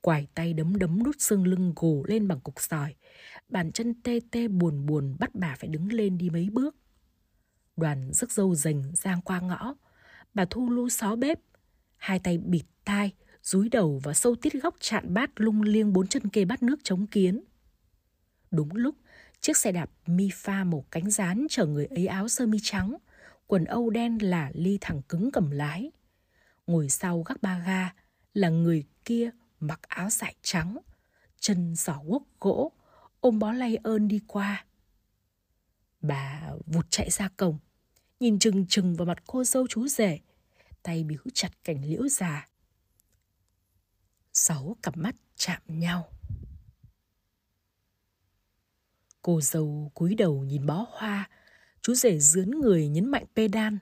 Quải 0.00 0.26
tay 0.34 0.52
đấm 0.52 0.78
đấm 0.78 1.02
đút 1.02 1.16
xương 1.18 1.46
lưng 1.46 1.72
gồ 1.76 2.04
lên 2.08 2.28
bằng 2.28 2.40
cục 2.40 2.60
sỏi. 2.60 2.94
Bàn 3.48 3.72
chân 3.72 4.02
tê 4.02 4.20
tê 4.30 4.48
buồn 4.48 4.86
buồn 4.86 5.16
bắt 5.18 5.30
bà 5.34 5.56
phải 5.58 5.68
đứng 5.68 5.92
lên 5.92 6.18
đi 6.18 6.30
mấy 6.30 6.48
bước. 6.50 6.76
Đoàn 7.76 8.12
rước 8.12 8.32
dâu 8.32 8.54
rành 8.54 8.82
giang 8.94 9.20
qua 9.20 9.40
ngõ. 9.40 9.74
Bà 10.34 10.44
Thu 10.44 10.70
lu 10.70 10.88
xó 10.88 11.16
bếp, 11.16 11.40
hai 11.96 12.18
tay 12.18 12.38
bịt 12.38 12.64
tai, 12.84 13.12
rúi 13.44 13.68
đầu 13.68 14.00
và 14.04 14.14
sâu 14.14 14.34
tít 14.34 14.52
góc 14.52 14.76
chạn 14.80 15.14
bát 15.14 15.30
lung 15.36 15.62
liêng 15.62 15.92
bốn 15.92 16.06
chân 16.06 16.28
kê 16.28 16.44
bát 16.44 16.62
nước 16.62 16.76
chống 16.82 17.06
kiến. 17.06 17.44
Đúng 18.50 18.76
lúc, 18.76 18.94
chiếc 19.40 19.56
xe 19.56 19.72
đạp 19.72 19.90
mi 20.06 20.30
pha 20.34 20.64
màu 20.64 20.84
cánh 20.90 21.10
rán 21.10 21.46
chở 21.50 21.66
người 21.66 21.86
ấy 21.86 22.06
áo 22.06 22.28
sơ 22.28 22.46
mi 22.46 22.58
trắng, 22.62 22.96
quần 23.46 23.64
âu 23.64 23.90
đen 23.90 24.18
là 24.22 24.50
ly 24.54 24.78
thẳng 24.80 25.02
cứng 25.08 25.30
cầm 25.30 25.50
lái. 25.50 25.90
Ngồi 26.66 26.88
sau 26.88 27.22
gác 27.22 27.42
ba 27.42 27.58
ga 27.66 27.90
là 28.34 28.48
người 28.48 28.84
kia 29.04 29.30
mặc 29.60 29.80
áo 29.88 30.10
sải 30.10 30.34
trắng, 30.42 30.78
chân 31.40 31.74
giỏ 31.76 32.00
guốc 32.04 32.22
gỗ, 32.40 32.72
ôm 33.20 33.38
bó 33.38 33.52
lay 33.52 33.76
ơn 33.76 34.08
đi 34.08 34.20
qua. 34.26 34.64
Bà 36.00 36.50
vụt 36.66 36.86
chạy 36.90 37.10
ra 37.10 37.28
cổng, 37.36 37.58
nhìn 38.20 38.38
chừng 38.38 38.66
chừng 38.66 38.94
vào 38.94 39.06
mặt 39.06 39.18
cô 39.26 39.44
dâu 39.44 39.66
chú 39.66 39.88
rể, 39.88 40.18
tay 40.82 41.04
biếu 41.04 41.20
chặt 41.34 41.50
cảnh 41.64 41.84
liễu 41.84 42.08
già. 42.08 42.48
Sáu 44.36 44.76
cặp 44.82 44.96
mắt 44.96 45.14
chạm 45.36 45.62
nhau. 45.66 46.08
Cô 49.22 49.40
dâu 49.40 49.90
cúi 49.94 50.14
đầu 50.14 50.44
nhìn 50.44 50.66
bó 50.66 50.86
hoa, 50.90 51.30
chú 51.82 51.94
rể 51.94 52.18
dướn 52.18 52.50
người 52.50 52.88
nhấn 52.88 53.10
mạnh 53.10 53.24
pedal. 53.36 53.74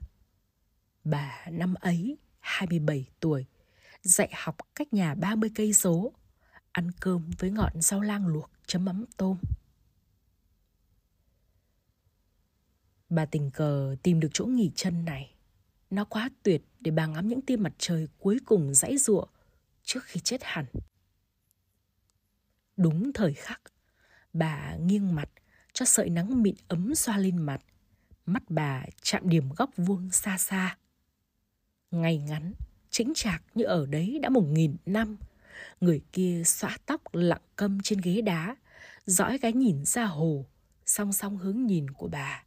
Bà 1.04 1.46
năm 1.50 1.74
ấy, 1.74 2.16
27 2.40 3.06
tuổi, 3.20 3.46
dạy 4.02 4.30
học 4.34 4.56
cách 4.74 4.92
nhà 4.92 5.14
30 5.14 5.50
cây 5.54 5.72
số, 5.72 6.12
ăn 6.72 6.90
cơm 7.00 7.30
với 7.38 7.50
ngọn 7.50 7.80
rau 7.80 8.00
lang 8.00 8.26
luộc 8.26 8.50
chấm 8.66 8.84
mắm 8.84 9.04
tôm. 9.16 9.38
Bà 13.08 13.26
tình 13.26 13.50
cờ 13.50 13.96
tìm 14.02 14.20
được 14.20 14.30
chỗ 14.32 14.44
nghỉ 14.44 14.70
chân 14.74 15.04
này. 15.04 15.34
Nó 15.90 16.04
quá 16.04 16.30
tuyệt 16.42 16.62
để 16.80 16.90
bà 16.90 17.06
ngắm 17.06 17.28
những 17.28 17.40
tia 17.40 17.56
mặt 17.56 17.72
trời 17.78 18.08
cuối 18.18 18.38
cùng 18.46 18.74
dãy 18.74 18.98
ruộng 18.98 19.28
trước 19.84 20.04
khi 20.04 20.20
chết 20.20 20.40
hẳn. 20.42 20.66
Đúng 22.76 23.12
thời 23.12 23.34
khắc, 23.34 23.60
bà 24.32 24.74
nghiêng 24.76 25.14
mặt 25.14 25.28
cho 25.72 25.84
sợi 25.84 26.10
nắng 26.10 26.42
mịn 26.42 26.54
ấm 26.68 26.94
xoa 26.94 27.18
lên 27.18 27.38
mặt. 27.38 27.60
Mắt 28.26 28.42
bà 28.48 28.84
chạm 29.02 29.28
điểm 29.28 29.50
góc 29.56 29.70
vuông 29.76 30.10
xa 30.10 30.38
xa. 30.38 30.76
Ngày 31.90 32.18
ngắn, 32.18 32.52
chính 32.90 33.12
chạc 33.14 33.42
như 33.54 33.64
ở 33.64 33.86
đấy 33.86 34.18
đã 34.22 34.28
một 34.28 34.44
nghìn 34.48 34.76
năm. 34.86 35.16
Người 35.80 36.02
kia 36.12 36.42
xõa 36.46 36.76
tóc 36.86 37.14
lặng 37.14 37.42
câm 37.56 37.80
trên 37.80 38.00
ghế 38.00 38.20
đá, 38.20 38.56
dõi 39.06 39.38
cái 39.38 39.52
nhìn 39.52 39.84
ra 39.84 40.04
hồ, 40.04 40.46
song 40.86 41.12
song 41.12 41.38
hướng 41.38 41.66
nhìn 41.66 41.90
của 41.90 42.08
bà. 42.08 42.44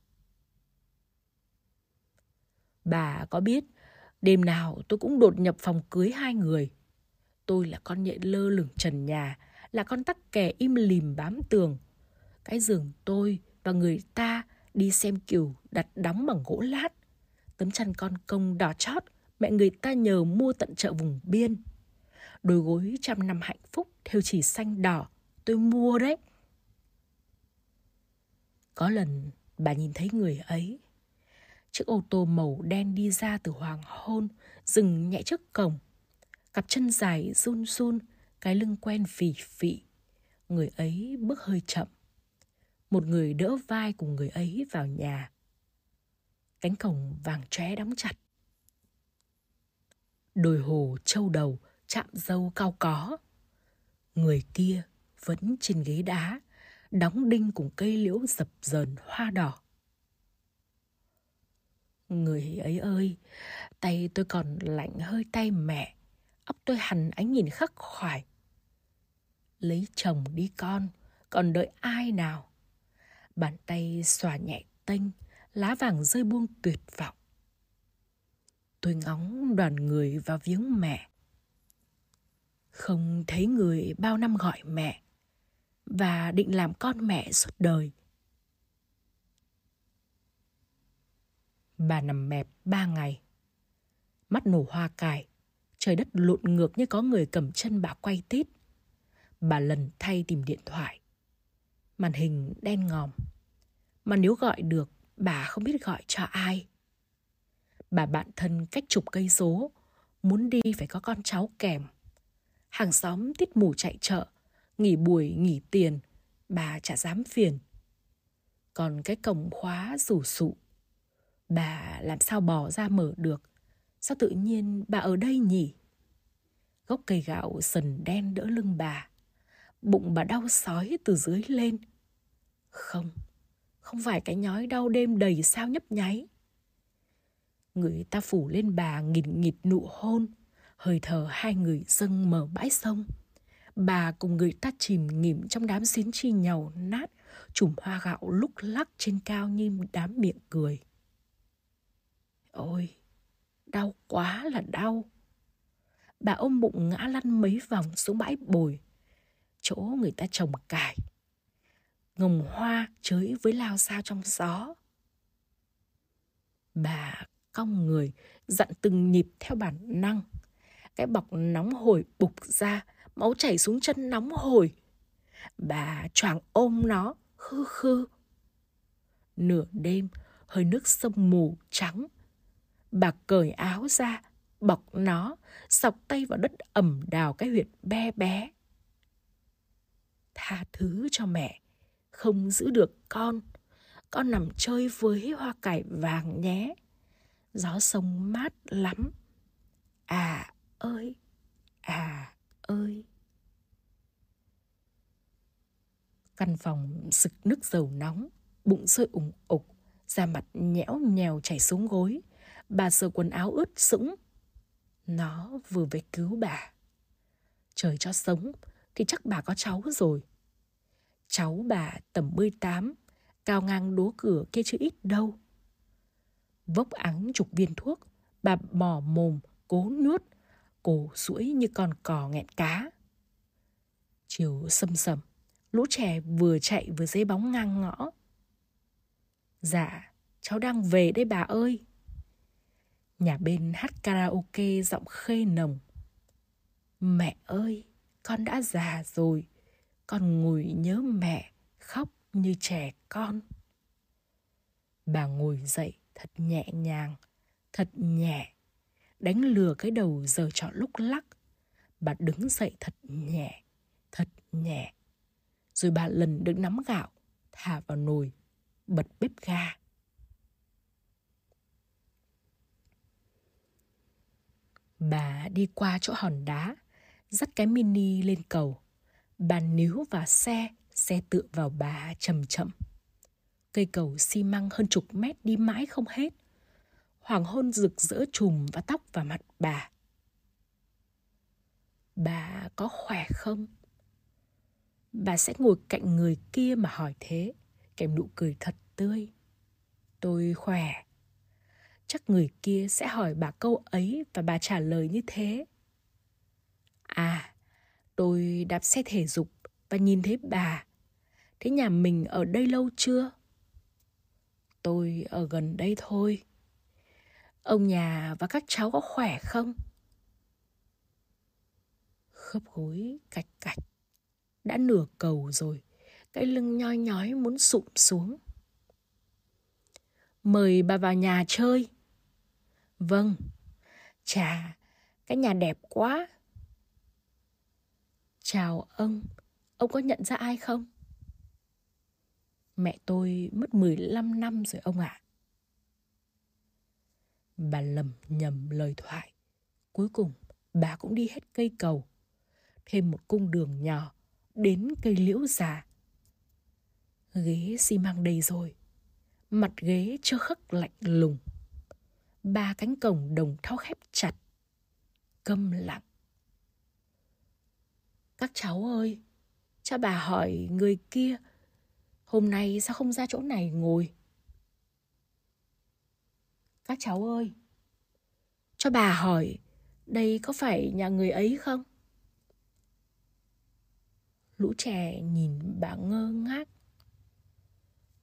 Bà 2.85 3.25
có 3.29 3.39
biết, 3.39 3.63
đêm 4.21 4.45
nào 4.45 4.81
tôi 4.87 4.99
cũng 4.99 5.19
đột 5.19 5.39
nhập 5.39 5.55
phòng 5.59 5.81
cưới 5.89 6.11
hai 6.11 6.33
người. 6.33 6.69
Tôi 7.45 7.67
là 7.67 7.79
con 7.83 8.03
nhện 8.03 8.21
lơ 8.21 8.49
lửng 8.49 8.67
trần 8.77 9.05
nhà, 9.05 9.37
là 9.71 9.83
con 9.83 10.03
tắc 10.03 10.31
kè 10.31 10.51
im 10.57 10.75
lìm 10.75 11.15
bám 11.15 11.39
tường. 11.49 11.77
Cái 12.43 12.59
giường 12.59 12.91
tôi 13.05 13.39
và 13.63 13.71
người 13.71 14.01
ta 14.15 14.43
đi 14.73 14.91
xem 14.91 15.19
kiều 15.19 15.55
đặt 15.71 15.87
đóng 15.95 16.25
bằng 16.25 16.43
gỗ 16.45 16.59
lát. 16.59 16.89
Tấm 17.57 17.71
chăn 17.71 17.93
con 17.93 18.17
công 18.27 18.57
đỏ 18.57 18.73
chót, 18.73 19.03
mẹ 19.39 19.51
người 19.51 19.69
ta 19.69 19.93
nhờ 19.93 20.23
mua 20.23 20.53
tận 20.53 20.75
chợ 20.75 20.93
vùng 20.93 21.19
biên. 21.23 21.55
Đôi 22.43 22.57
gối 22.57 22.95
trăm 23.01 23.27
năm 23.27 23.39
hạnh 23.41 23.59
phúc 23.71 23.87
theo 24.05 24.21
chỉ 24.21 24.41
xanh 24.41 24.81
đỏ, 24.81 25.09
tôi 25.45 25.57
mua 25.57 25.99
đấy. 25.99 26.17
Có 28.75 28.89
lần 28.89 29.31
bà 29.57 29.73
nhìn 29.73 29.91
thấy 29.93 30.09
người 30.11 30.41
ấy 30.47 30.79
Chiếc 31.75 31.87
ô 31.87 32.03
tô 32.09 32.25
màu 32.25 32.61
đen 32.61 32.95
đi 32.95 33.11
ra 33.11 33.37
từ 33.37 33.51
hoàng 33.51 33.81
hôn, 33.85 34.27
dừng 34.65 35.09
nhẹ 35.09 35.21
trước 35.21 35.53
cổng. 35.53 35.79
Cặp 36.55 36.65
chân 36.67 36.91
dài 36.91 37.33
run 37.33 37.65
run, 37.65 37.99
cái 38.41 38.55
lưng 38.55 38.75
quen 38.81 39.05
phì 39.05 39.33
phì. 39.33 39.81
Người 40.49 40.69
ấy 40.75 41.17
bước 41.19 41.39
hơi 41.41 41.61
chậm. 41.67 41.87
Một 42.89 43.05
người 43.05 43.33
đỡ 43.33 43.57
vai 43.67 43.93
cùng 43.93 44.15
người 44.15 44.29
ấy 44.29 44.65
vào 44.71 44.87
nhà. 44.87 45.31
Cánh 46.61 46.75
cổng 46.75 47.17
vàng 47.23 47.41
tróe 47.49 47.75
đóng 47.75 47.93
chặt. 47.97 48.13
Đồi 50.35 50.59
hồ 50.59 50.97
trâu 51.05 51.29
đầu, 51.29 51.59
chạm 51.87 52.05
dâu 52.13 52.51
cao 52.55 52.75
có. 52.79 53.17
Người 54.15 54.43
kia 54.53 54.83
vẫn 55.25 55.55
trên 55.59 55.83
ghế 55.83 56.01
đá, 56.01 56.41
đóng 56.91 57.29
đinh 57.29 57.51
cùng 57.51 57.69
cây 57.75 57.97
liễu 57.97 58.19
dập 58.27 58.47
dờn 58.61 58.95
hoa 59.05 59.31
đỏ. 59.31 59.61
Người 62.09 62.57
ấy 62.57 62.79
ơi, 62.79 63.17
tay 63.79 64.09
tôi 64.13 64.25
còn 64.25 64.59
lạnh 64.61 64.99
hơi 64.99 65.25
tay 65.31 65.51
mẹ, 65.51 65.94
óc 66.45 66.57
tôi 66.65 66.77
hằn 66.79 67.11
ánh 67.11 67.31
nhìn 67.31 67.49
khắc 67.49 67.71
khoải. 67.75 68.25
Lấy 69.59 69.87
chồng 69.95 70.23
đi 70.33 70.51
con, 70.57 70.87
còn 71.29 71.53
đợi 71.53 71.71
ai 71.79 72.11
nào? 72.11 72.49
Bàn 73.35 73.57
tay 73.65 74.03
xòa 74.03 74.37
nhẹ 74.37 74.63
tênh, 74.85 75.01
lá 75.53 75.75
vàng 75.75 76.03
rơi 76.03 76.23
buông 76.23 76.47
tuyệt 76.61 76.79
vọng. 76.97 77.15
Tôi 78.81 78.95
ngóng 78.95 79.55
đoàn 79.55 79.75
người 79.75 80.19
vào 80.19 80.39
viếng 80.43 80.79
mẹ. 80.79 81.09
Không 82.71 83.23
thấy 83.27 83.45
người 83.45 83.93
bao 83.97 84.17
năm 84.17 84.35
gọi 84.35 84.63
mẹ 84.63 85.01
và 85.85 86.31
định 86.31 86.55
làm 86.55 86.73
con 86.73 87.07
mẹ 87.07 87.31
suốt 87.31 87.55
đời. 87.59 87.91
Bà 91.77 92.01
nằm 92.01 92.29
mẹp 92.29 92.47
ba 92.65 92.85
ngày. 92.85 93.21
Mắt 94.29 94.45
nổ 94.45 94.65
hoa 94.69 94.87
cải, 94.87 95.27
trời 95.85 95.95
đất 95.95 96.07
lộn 96.13 96.39
ngược 96.43 96.77
như 96.77 96.85
có 96.85 97.01
người 97.01 97.25
cầm 97.25 97.51
chân 97.51 97.81
bà 97.81 97.93
quay 97.93 98.23
tít. 98.29 98.47
Bà 99.41 99.59
lần 99.59 99.89
thay 99.99 100.25
tìm 100.27 100.43
điện 100.43 100.59
thoại. 100.65 100.99
Màn 101.97 102.13
hình 102.13 102.53
đen 102.61 102.87
ngòm. 102.87 103.11
Mà 104.05 104.15
nếu 104.15 104.35
gọi 104.35 104.61
được, 104.61 104.89
bà 105.17 105.45
không 105.45 105.63
biết 105.63 105.83
gọi 105.83 106.03
cho 106.07 106.23
ai. 106.23 106.67
Bà 107.91 108.05
bạn 108.05 108.27
thân 108.35 108.65
cách 108.65 108.83
chục 108.87 109.03
cây 109.11 109.29
số, 109.29 109.71
muốn 110.23 110.49
đi 110.49 110.61
phải 110.77 110.87
có 110.87 110.99
con 110.99 111.23
cháu 111.23 111.49
kèm. 111.59 111.83
Hàng 112.69 112.91
xóm 112.91 113.33
tít 113.33 113.57
mù 113.57 113.73
chạy 113.73 113.97
chợ, 114.01 114.27
nghỉ 114.77 114.95
buổi 114.95 115.29
nghỉ 115.29 115.61
tiền, 115.71 115.99
bà 116.49 116.79
chả 116.79 116.97
dám 116.97 117.23
phiền. 117.23 117.59
Còn 118.73 119.01
cái 119.01 119.15
cổng 119.15 119.49
khóa 119.51 119.97
rủ 119.97 120.23
sụ, 120.23 120.57
bà 121.49 121.99
làm 122.01 122.19
sao 122.19 122.41
bỏ 122.41 122.69
ra 122.69 122.89
mở 122.89 123.13
được, 123.17 123.41
sao 124.07 124.15
tự 124.19 124.29
nhiên 124.29 124.83
bà 124.87 124.99
ở 124.99 125.15
đây 125.15 125.37
nhỉ? 125.39 125.73
Gốc 126.87 127.01
cây 127.05 127.21
gạo 127.21 127.61
sần 127.61 128.03
đen 128.03 128.33
đỡ 128.33 128.45
lưng 128.45 128.77
bà, 128.77 129.09
bụng 129.81 130.13
bà 130.13 130.23
đau 130.23 130.47
sói 130.47 130.97
từ 131.03 131.15
dưới 131.15 131.43
lên. 131.47 131.77
Không, 132.69 133.11
không 133.79 134.01
phải 134.03 134.21
cái 134.21 134.35
nhói 134.35 134.67
đau 134.67 134.89
đêm 134.89 135.17
đầy 135.17 135.43
sao 135.43 135.67
nhấp 135.67 135.91
nháy. 135.91 136.27
Người 137.75 138.05
ta 138.09 138.21
phủ 138.21 138.47
lên 138.47 138.75
bà 138.75 139.01
nghìn 139.01 139.41
nghịt 139.41 139.55
nụ 139.63 139.87
hôn, 139.89 140.27
hơi 140.77 140.99
thở 141.01 141.27
hai 141.29 141.55
người 141.55 141.83
dâng 141.87 142.29
mở 142.29 142.47
bãi 142.53 142.69
sông. 142.69 143.05
Bà 143.75 144.11
cùng 144.11 144.37
người 144.37 144.53
ta 144.61 144.71
chìm 144.77 145.21
nghỉm 145.21 145.47
trong 145.47 145.67
đám 145.67 145.85
xín 145.85 146.11
chi 146.11 146.31
nhàu 146.31 146.71
nát, 146.75 147.11
chùm 147.53 147.73
hoa 147.77 148.01
gạo 148.03 148.31
lúc 148.31 148.51
lắc 148.57 148.89
trên 148.97 149.19
cao 149.25 149.49
như 149.49 149.79
đám 149.91 150.13
miệng 150.17 150.39
cười. 150.49 150.79
Ôi, 152.51 152.89
đau 153.75 153.95
quá 154.07 154.43
là 154.51 154.61
đau. 154.67 155.05
Bà 156.19 156.33
ôm 156.33 156.59
bụng 156.59 156.89
ngã 156.89 156.97
lăn 156.97 157.41
mấy 157.41 157.59
vòng 157.69 157.95
xuống 157.95 158.17
bãi 158.17 158.35
bồi, 158.35 158.79
chỗ 159.61 159.75
người 159.75 160.11
ta 160.11 160.25
trồng 160.31 160.51
cải. 160.69 160.97
Ngồng 162.17 162.47
hoa 162.51 162.87
chới 163.01 163.35
với 163.41 163.53
lao 163.53 163.77
sao 163.77 164.01
trong 164.01 164.21
gió. 164.25 164.73
Bà 166.73 167.23
cong 167.51 167.85
người, 167.85 168.11
dặn 168.47 168.67
từng 168.81 169.11
nhịp 169.11 169.27
theo 169.39 169.55
bản 169.55 169.77
năng. 169.81 170.21
Cái 170.95 171.07
bọc 171.07 171.33
nóng 171.33 171.73
hổi 171.73 172.05
bục 172.19 172.45
ra, 172.45 172.85
máu 173.15 173.33
chảy 173.37 173.57
xuống 173.57 173.79
chân 173.79 174.09
nóng 174.09 174.31
hổi. 174.31 174.73
Bà 175.57 176.07
choàng 176.13 176.39
ôm 176.53 176.81
nó, 176.85 177.13
khư 177.37 177.65
khư. 177.67 178.05
Nửa 179.35 179.65
đêm, 179.71 180.07
hơi 180.47 180.65
nước 180.65 180.87
sông 180.87 181.29
mù 181.29 181.57
trắng. 181.69 182.07
Bà 182.91 183.11
cởi 183.27 183.51
áo 183.51 183.87
ra, 183.87 184.21
bọc 184.61 184.95
nó, 184.95 185.35
sọc 185.69 185.95
tay 186.07 186.25
vào 186.25 186.37
đất 186.37 186.51
ẩm 186.73 187.03
đào 187.07 187.33
cái 187.33 187.49
huyệt 187.49 187.67
bé 187.83 188.11
bé. 188.11 188.49
Tha 190.33 190.63
thứ 190.71 191.07
cho 191.11 191.25
mẹ, 191.25 191.61
không 192.11 192.51
giữ 192.51 192.69
được 192.69 192.95
con. 193.09 193.41
Con 194.11 194.31
nằm 194.31 194.49
chơi 194.57 194.87
với 194.99 195.31
hoa 195.31 195.53
cải 195.61 195.83
vàng 195.89 196.41
nhé. 196.41 196.73
Gió 197.53 197.79
sông 197.79 198.31
mát 198.31 198.53
lắm. 198.65 199.11
À 200.05 200.53
ơi, 200.77 201.15
à 201.81 202.33
ơi. 202.61 203.05
Căn 206.37 206.57
phòng 206.57 207.09
sực 207.11 207.33
nước 207.43 207.65
dầu 207.65 207.91
nóng, 207.91 208.27
bụng 208.65 208.87
sôi 208.87 209.07
ủng 209.11 209.31
ục, 209.47 209.67
da 210.07 210.25
mặt 210.25 210.45
nhẽo 210.53 210.95
nhèo 210.95 211.39
chảy 211.43 211.59
xuống 211.59 211.87
gối. 211.87 212.21
Bà 212.69 212.89
sờ 212.89 213.09
quần 213.09 213.29
áo 213.29 213.51
ướt 213.51 213.69
sũng. 213.75 214.15
Nó 215.07 215.59
vừa 215.69 215.85
về 215.91 216.01
cứu 216.13 216.35
bà. 216.35 216.71
Trời 217.75 217.97
cho 217.97 218.13
sống 218.13 218.51
thì 218.95 219.05
chắc 219.05 219.25
bà 219.25 219.41
có 219.41 219.53
cháu 219.57 219.81
rồi. 219.85 220.23
Cháu 221.27 221.65
bà 221.67 221.93
tầm 222.13 222.31
18, 222.35 222.93
cao 223.45 223.61
ngang 223.61 223.95
đố 223.95 224.13
cửa 224.17 224.43
kia 224.51 224.61
chứ 224.65 224.77
ít 224.79 224.93
đâu. 225.03 225.39
Vốc 226.67 226.91
ắng 226.91 227.31
chục 227.33 227.47
viên 227.51 227.75
thuốc, 227.77 227.99
bà 228.43 228.55
mò 228.71 228.99
mồm, 228.99 229.39
cố 229.67 229.89
nuốt, 229.89 230.23
cổ 230.83 231.09
suỗi 231.15 231.45
như 231.45 231.67
con 231.73 231.93
cò 232.03 232.29
nghẹn 232.29 232.49
cá. 232.49 232.89
Chiều 234.27 234.65
sầm 234.69 234.95
sầm, 234.95 235.19
lũ 235.71 235.85
trẻ 235.89 236.19
vừa 236.19 236.59
chạy 236.59 236.91
vừa 236.97 237.05
dây 237.05 237.25
bóng 237.25 237.51
ngang 237.51 237.81
ngõ. 237.81 238.11
Dạ, 239.61 240.13
cháu 240.41 240.59
đang 240.59 240.83
về 240.83 241.11
đây 241.11 241.25
bà 241.25 241.41
ơi. 241.41 241.84
Nhà 243.19 243.37
bên 243.37 243.71
hát 243.75 244.03
karaoke 244.03 244.81
giọng 244.81 245.05
khê 245.05 245.45
nồng. 245.45 245.79
Mẹ 246.99 247.35
ơi, 247.45 247.83
con 248.23 248.43
đã 248.43 248.61
già 248.61 249.03
rồi, 249.05 249.47
con 250.07 250.41
ngồi 250.41 250.65
nhớ 250.65 251.01
mẹ, 251.01 251.51
khóc 251.79 252.09
như 252.33 252.53
trẻ 252.59 252.91
con. 253.09 253.41
Bà 255.05 255.25
ngồi 255.25 255.61
dậy 255.65 255.93
thật 256.15 256.31
nhẹ 256.37 256.69
nhàng, 256.73 257.15
thật 257.73 257.89
nhẹ, 257.93 258.53
đánh 259.19 259.41
lừa 259.41 259.73
cái 259.77 259.91
đầu 259.91 260.25
giờ 260.25 260.49
trọ 260.53 260.69
lúc 260.73 260.89
lắc. 260.97 261.25
Bà 261.99 262.13
đứng 262.19 262.49
dậy 262.49 262.75
thật 262.79 262.95
nhẹ, 263.03 263.63
thật 264.11 264.29
nhẹ. 264.51 264.93
Rồi 265.73 265.91
bà 265.91 266.07
lần 266.07 266.43
được 266.43 266.57
nắm 266.57 266.77
gạo, 266.87 267.11
thả 267.51 267.81
vào 267.87 267.97
nồi, 267.97 268.31
bật 268.87 269.07
bếp 269.19 269.31
ga. 269.45 269.77
Bà 274.99 275.47
đi 275.47 275.67
qua 275.73 275.97
chỗ 276.01 276.13
hòn 276.15 276.45
đá, 276.45 276.75
dắt 277.29 277.49
cái 277.55 277.67
mini 277.67 278.21
lên 278.21 278.41
cầu. 278.49 278.81
Bà 279.37 279.59
níu 279.59 280.03
vào 280.09 280.25
xe, 280.25 280.67
xe 280.95 281.21
tựa 281.29 281.41
vào 281.53 281.69
bà 281.69 282.13
chậm 282.19 282.45
chậm. 282.45 282.69
Cây 283.71 283.85
cầu 283.85 284.17
xi 284.17 284.43
măng 284.43 284.69
hơn 284.71 284.87
chục 284.87 285.13
mét 285.13 285.45
đi 285.45 285.57
mãi 285.57 285.85
không 285.85 286.05
hết. 286.09 286.33
Hoàng 287.19 287.43
hôn 287.43 287.71
rực 287.71 288.01
rỡ 288.01 288.25
trùm 288.33 288.65
và 288.73 288.81
tóc 288.81 289.01
vào 289.13 289.25
mặt 289.25 289.41
bà. 289.59 289.89
Bà 292.15 292.69
có 292.75 292.87
khỏe 292.87 293.25
không? 293.35 293.67
Bà 295.13 295.37
sẽ 295.37 295.53
ngồi 295.57 295.75
cạnh 295.89 296.15
người 296.15 296.37
kia 296.53 296.75
mà 296.75 296.89
hỏi 296.93 297.13
thế, 297.19 297.53
kèm 297.97 298.15
nụ 298.15 298.29
cười 298.35 298.55
thật 298.59 298.75
tươi. 298.95 299.33
Tôi 300.19 300.53
khỏe. 300.53 301.04
Chắc 302.07 302.29
người 302.29 302.49
kia 302.63 302.87
sẽ 302.89 303.07
hỏi 303.07 303.33
bà 303.33 303.51
câu 303.51 303.83
ấy 303.85 304.25
và 304.33 304.41
bà 304.41 304.57
trả 304.57 304.79
lời 304.79 305.09
như 305.09 305.21
thế. 305.27 305.65
À, 307.03 307.53
tôi 308.15 308.65
đạp 308.69 308.83
xe 308.83 309.03
thể 309.05 309.27
dục 309.27 309.51
và 309.89 309.97
nhìn 309.97 310.21
thấy 310.21 310.37
bà. 310.37 310.85
Thế 311.59 311.71
nhà 311.71 311.89
mình 311.89 312.25
ở 312.25 312.45
đây 312.45 312.67
lâu 312.67 312.89
chưa? 312.95 313.31
Tôi 314.81 315.25
ở 315.29 315.47
gần 315.47 315.77
đây 315.77 315.95
thôi. 315.97 316.43
Ông 317.63 317.87
nhà 317.87 318.35
và 318.39 318.47
các 318.47 318.63
cháu 318.67 318.91
có 318.91 318.99
khỏe 318.99 319.39
không? 319.43 319.73
Khớp 322.31 322.63
gối 322.73 323.17
cạch 323.31 323.47
cạch. 323.59 323.77
Đã 324.63 324.77
nửa 324.77 325.05
cầu 325.17 325.51
rồi, 325.51 325.81
cái 326.33 326.45
lưng 326.45 326.77
nhoi 326.77 326.97
nhói 326.97 327.33
muốn 327.33 327.57
sụm 327.57 327.83
xuống. 327.95 328.37
Mời 330.43 330.83
bà 330.83 330.97
vào 330.97 331.13
nhà 331.13 331.43
chơi. 331.47 331.87
Vâng. 332.99 333.35
Chà, 334.23 334.77
cái 335.27 335.37
nhà 335.37 335.53
đẹp 335.53 335.77
quá. 335.81 336.27
Chào 338.43 338.87
ông, 338.95 339.21
ông 339.77 339.91
có 339.91 339.99
nhận 339.99 340.23
ra 340.23 340.35
ai 340.35 340.57
không? 340.57 340.85
Mẹ 342.75 342.97
tôi 343.05 343.49
mất 343.53 343.73
15 343.73 344.39
năm 344.39 344.63
rồi 344.65 344.81
ông 344.83 344.99
ạ. 344.99 345.21
À. 345.21 345.21
Bà 347.57 347.81
lầm 347.81 348.11
nhầm 348.29 348.69
lời 348.69 348.93
thoại. 348.97 349.33
Cuối 349.91 350.09
cùng, 350.09 350.33
bà 350.73 350.95
cũng 350.95 351.15
đi 351.15 351.27
hết 351.27 351.53
cây 351.53 351.71
cầu. 351.79 352.07
Thêm 352.85 353.11
một 353.11 353.27
cung 353.27 353.51
đường 353.51 353.83
nhỏ, 353.83 354.13
đến 354.55 354.87
cây 355.01 355.15
liễu 355.15 355.47
già. 355.47 355.85
Ghế 357.33 357.75
xi 357.79 357.97
măng 357.97 358.23
đầy 358.23 358.41
rồi. 358.41 358.75
Mặt 359.49 359.71
ghế 359.77 360.17
trơ 360.21 360.37
khắc 360.37 360.73
lạnh 360.73 360.91
lùng. 360.99 361.37
Ba 362.45 362.73
cánh 362.77 362.95
cổng 362.95 363.35
đồng 363.35 363.55
thau 363.63 363.77
khép 363.77 363.97
chặt. 364.11 364.35
Câm 365.43 365.71
lặng. 365.71 366.01
Các 368.37 368.51
cháu 368.53 368.85
ơi, 368.85 369.19
cha 369.83 369.97
bà 369.97 370.19
hỏi 370.19 370.67
người 370.71 370.97
kia 371.11 371.37
Hôm 372.25 372.49
nay 372.49 372.79
sao 372.79 372.93
không 372.93 373.13
ra 373.13 373.25
chỗ 373.25 373.41
này 373.41 373.69
ngồi? 373.69 374.13
Các 376.85 376.97
cháu 377.01 377.25
ơi, 377.25 377.53
cho 378.77 378.89
bà 378.89 379.13
hỏi, 379.13 379.57
đây 380.05 380.39
có 380.43 380.53
phải 380.53 380.91
nhà 380.95 381.09
người 381.09 381.29
ấy 381.29 381.57
không? 381.61 381.83
Lũ 384.57 384.73
trẻ 384.77 385.21
nhìn 385.21 385.79
bà 385.79 385.95
ngơ 385.95 386.27
ngác. 386.27 386.69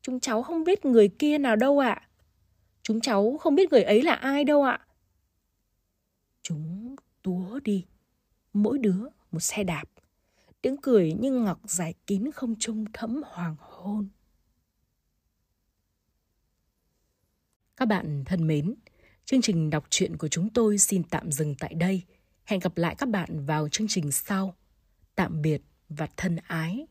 Chúng 0.03 0.21
cháu 0.21 0.43
không 0.43 0.65
biết 0.65 0.85
người 0.85 1.09
kia 1.19 1.39
nào 1.39 1.57
đâu 1.57 1.79
ạ. 1.79 1.93
À. 1.93 2.09
Chúng 2.83 3.01
cháu 3.01 3.37
không 3.41 3.55
biết 3.55 3.73
người 3.73 3.83
ấy 3.83 4.03
là 4.03 4.15
ai 4.15 4.45
đâu 4.45 4.63
ạ. 4.63 4.87
Chúng 6.43 6.97
túa 7.23 7.61
đi, 7.61 7.87
mỗi 8.53 8.79
đứa 8.79 9.07
một 9.33 9.41
xe 9.41 9.65
đạp. 9.65 9.85
Tiếng 10.63 10.77
cười 10.83 11.13
như 11.13 11.33
ngọc 11.33 11.61
dài 11.65 11.95
kín 12.07 12.31
không 12.35 12.55
trung 12.59 12.85
thẫm 12.93 13.23
hoàng 13.27 13.57
hôn. 13.59 14.09
Các 17.77 17.87
bạn 17.89 18.23
thân 18.27 18.47
mến, 18.47 18.75
chương 19.25 19.43
trình 19.43 19.71
đọc 19.71 19.85
truyện 19.91 20.17
của 20.17 20.29
chúng 20.29 20.51
tôi 20.51 20.79
xin 20.79 21.03
tạm 21.05 21.33
dừng 21.33 21.55
tại 21.59 21.75
đây. 21.75 22.03
Hẹn 22.45 22.61
gặp 22.61 22.77
lại 22.77 22.95
các 22.99 23.09
bạn 23.09 23.47
vào 23.47 23.69
chương 23.69 23.89
trình 23.89 24.13
sau. 24.13 24.55
Tạm 25.15 25.43
biệt 25.43 25.63
và 25.89 26.09
thân 26.17 26.37
ái. 26.37 26.87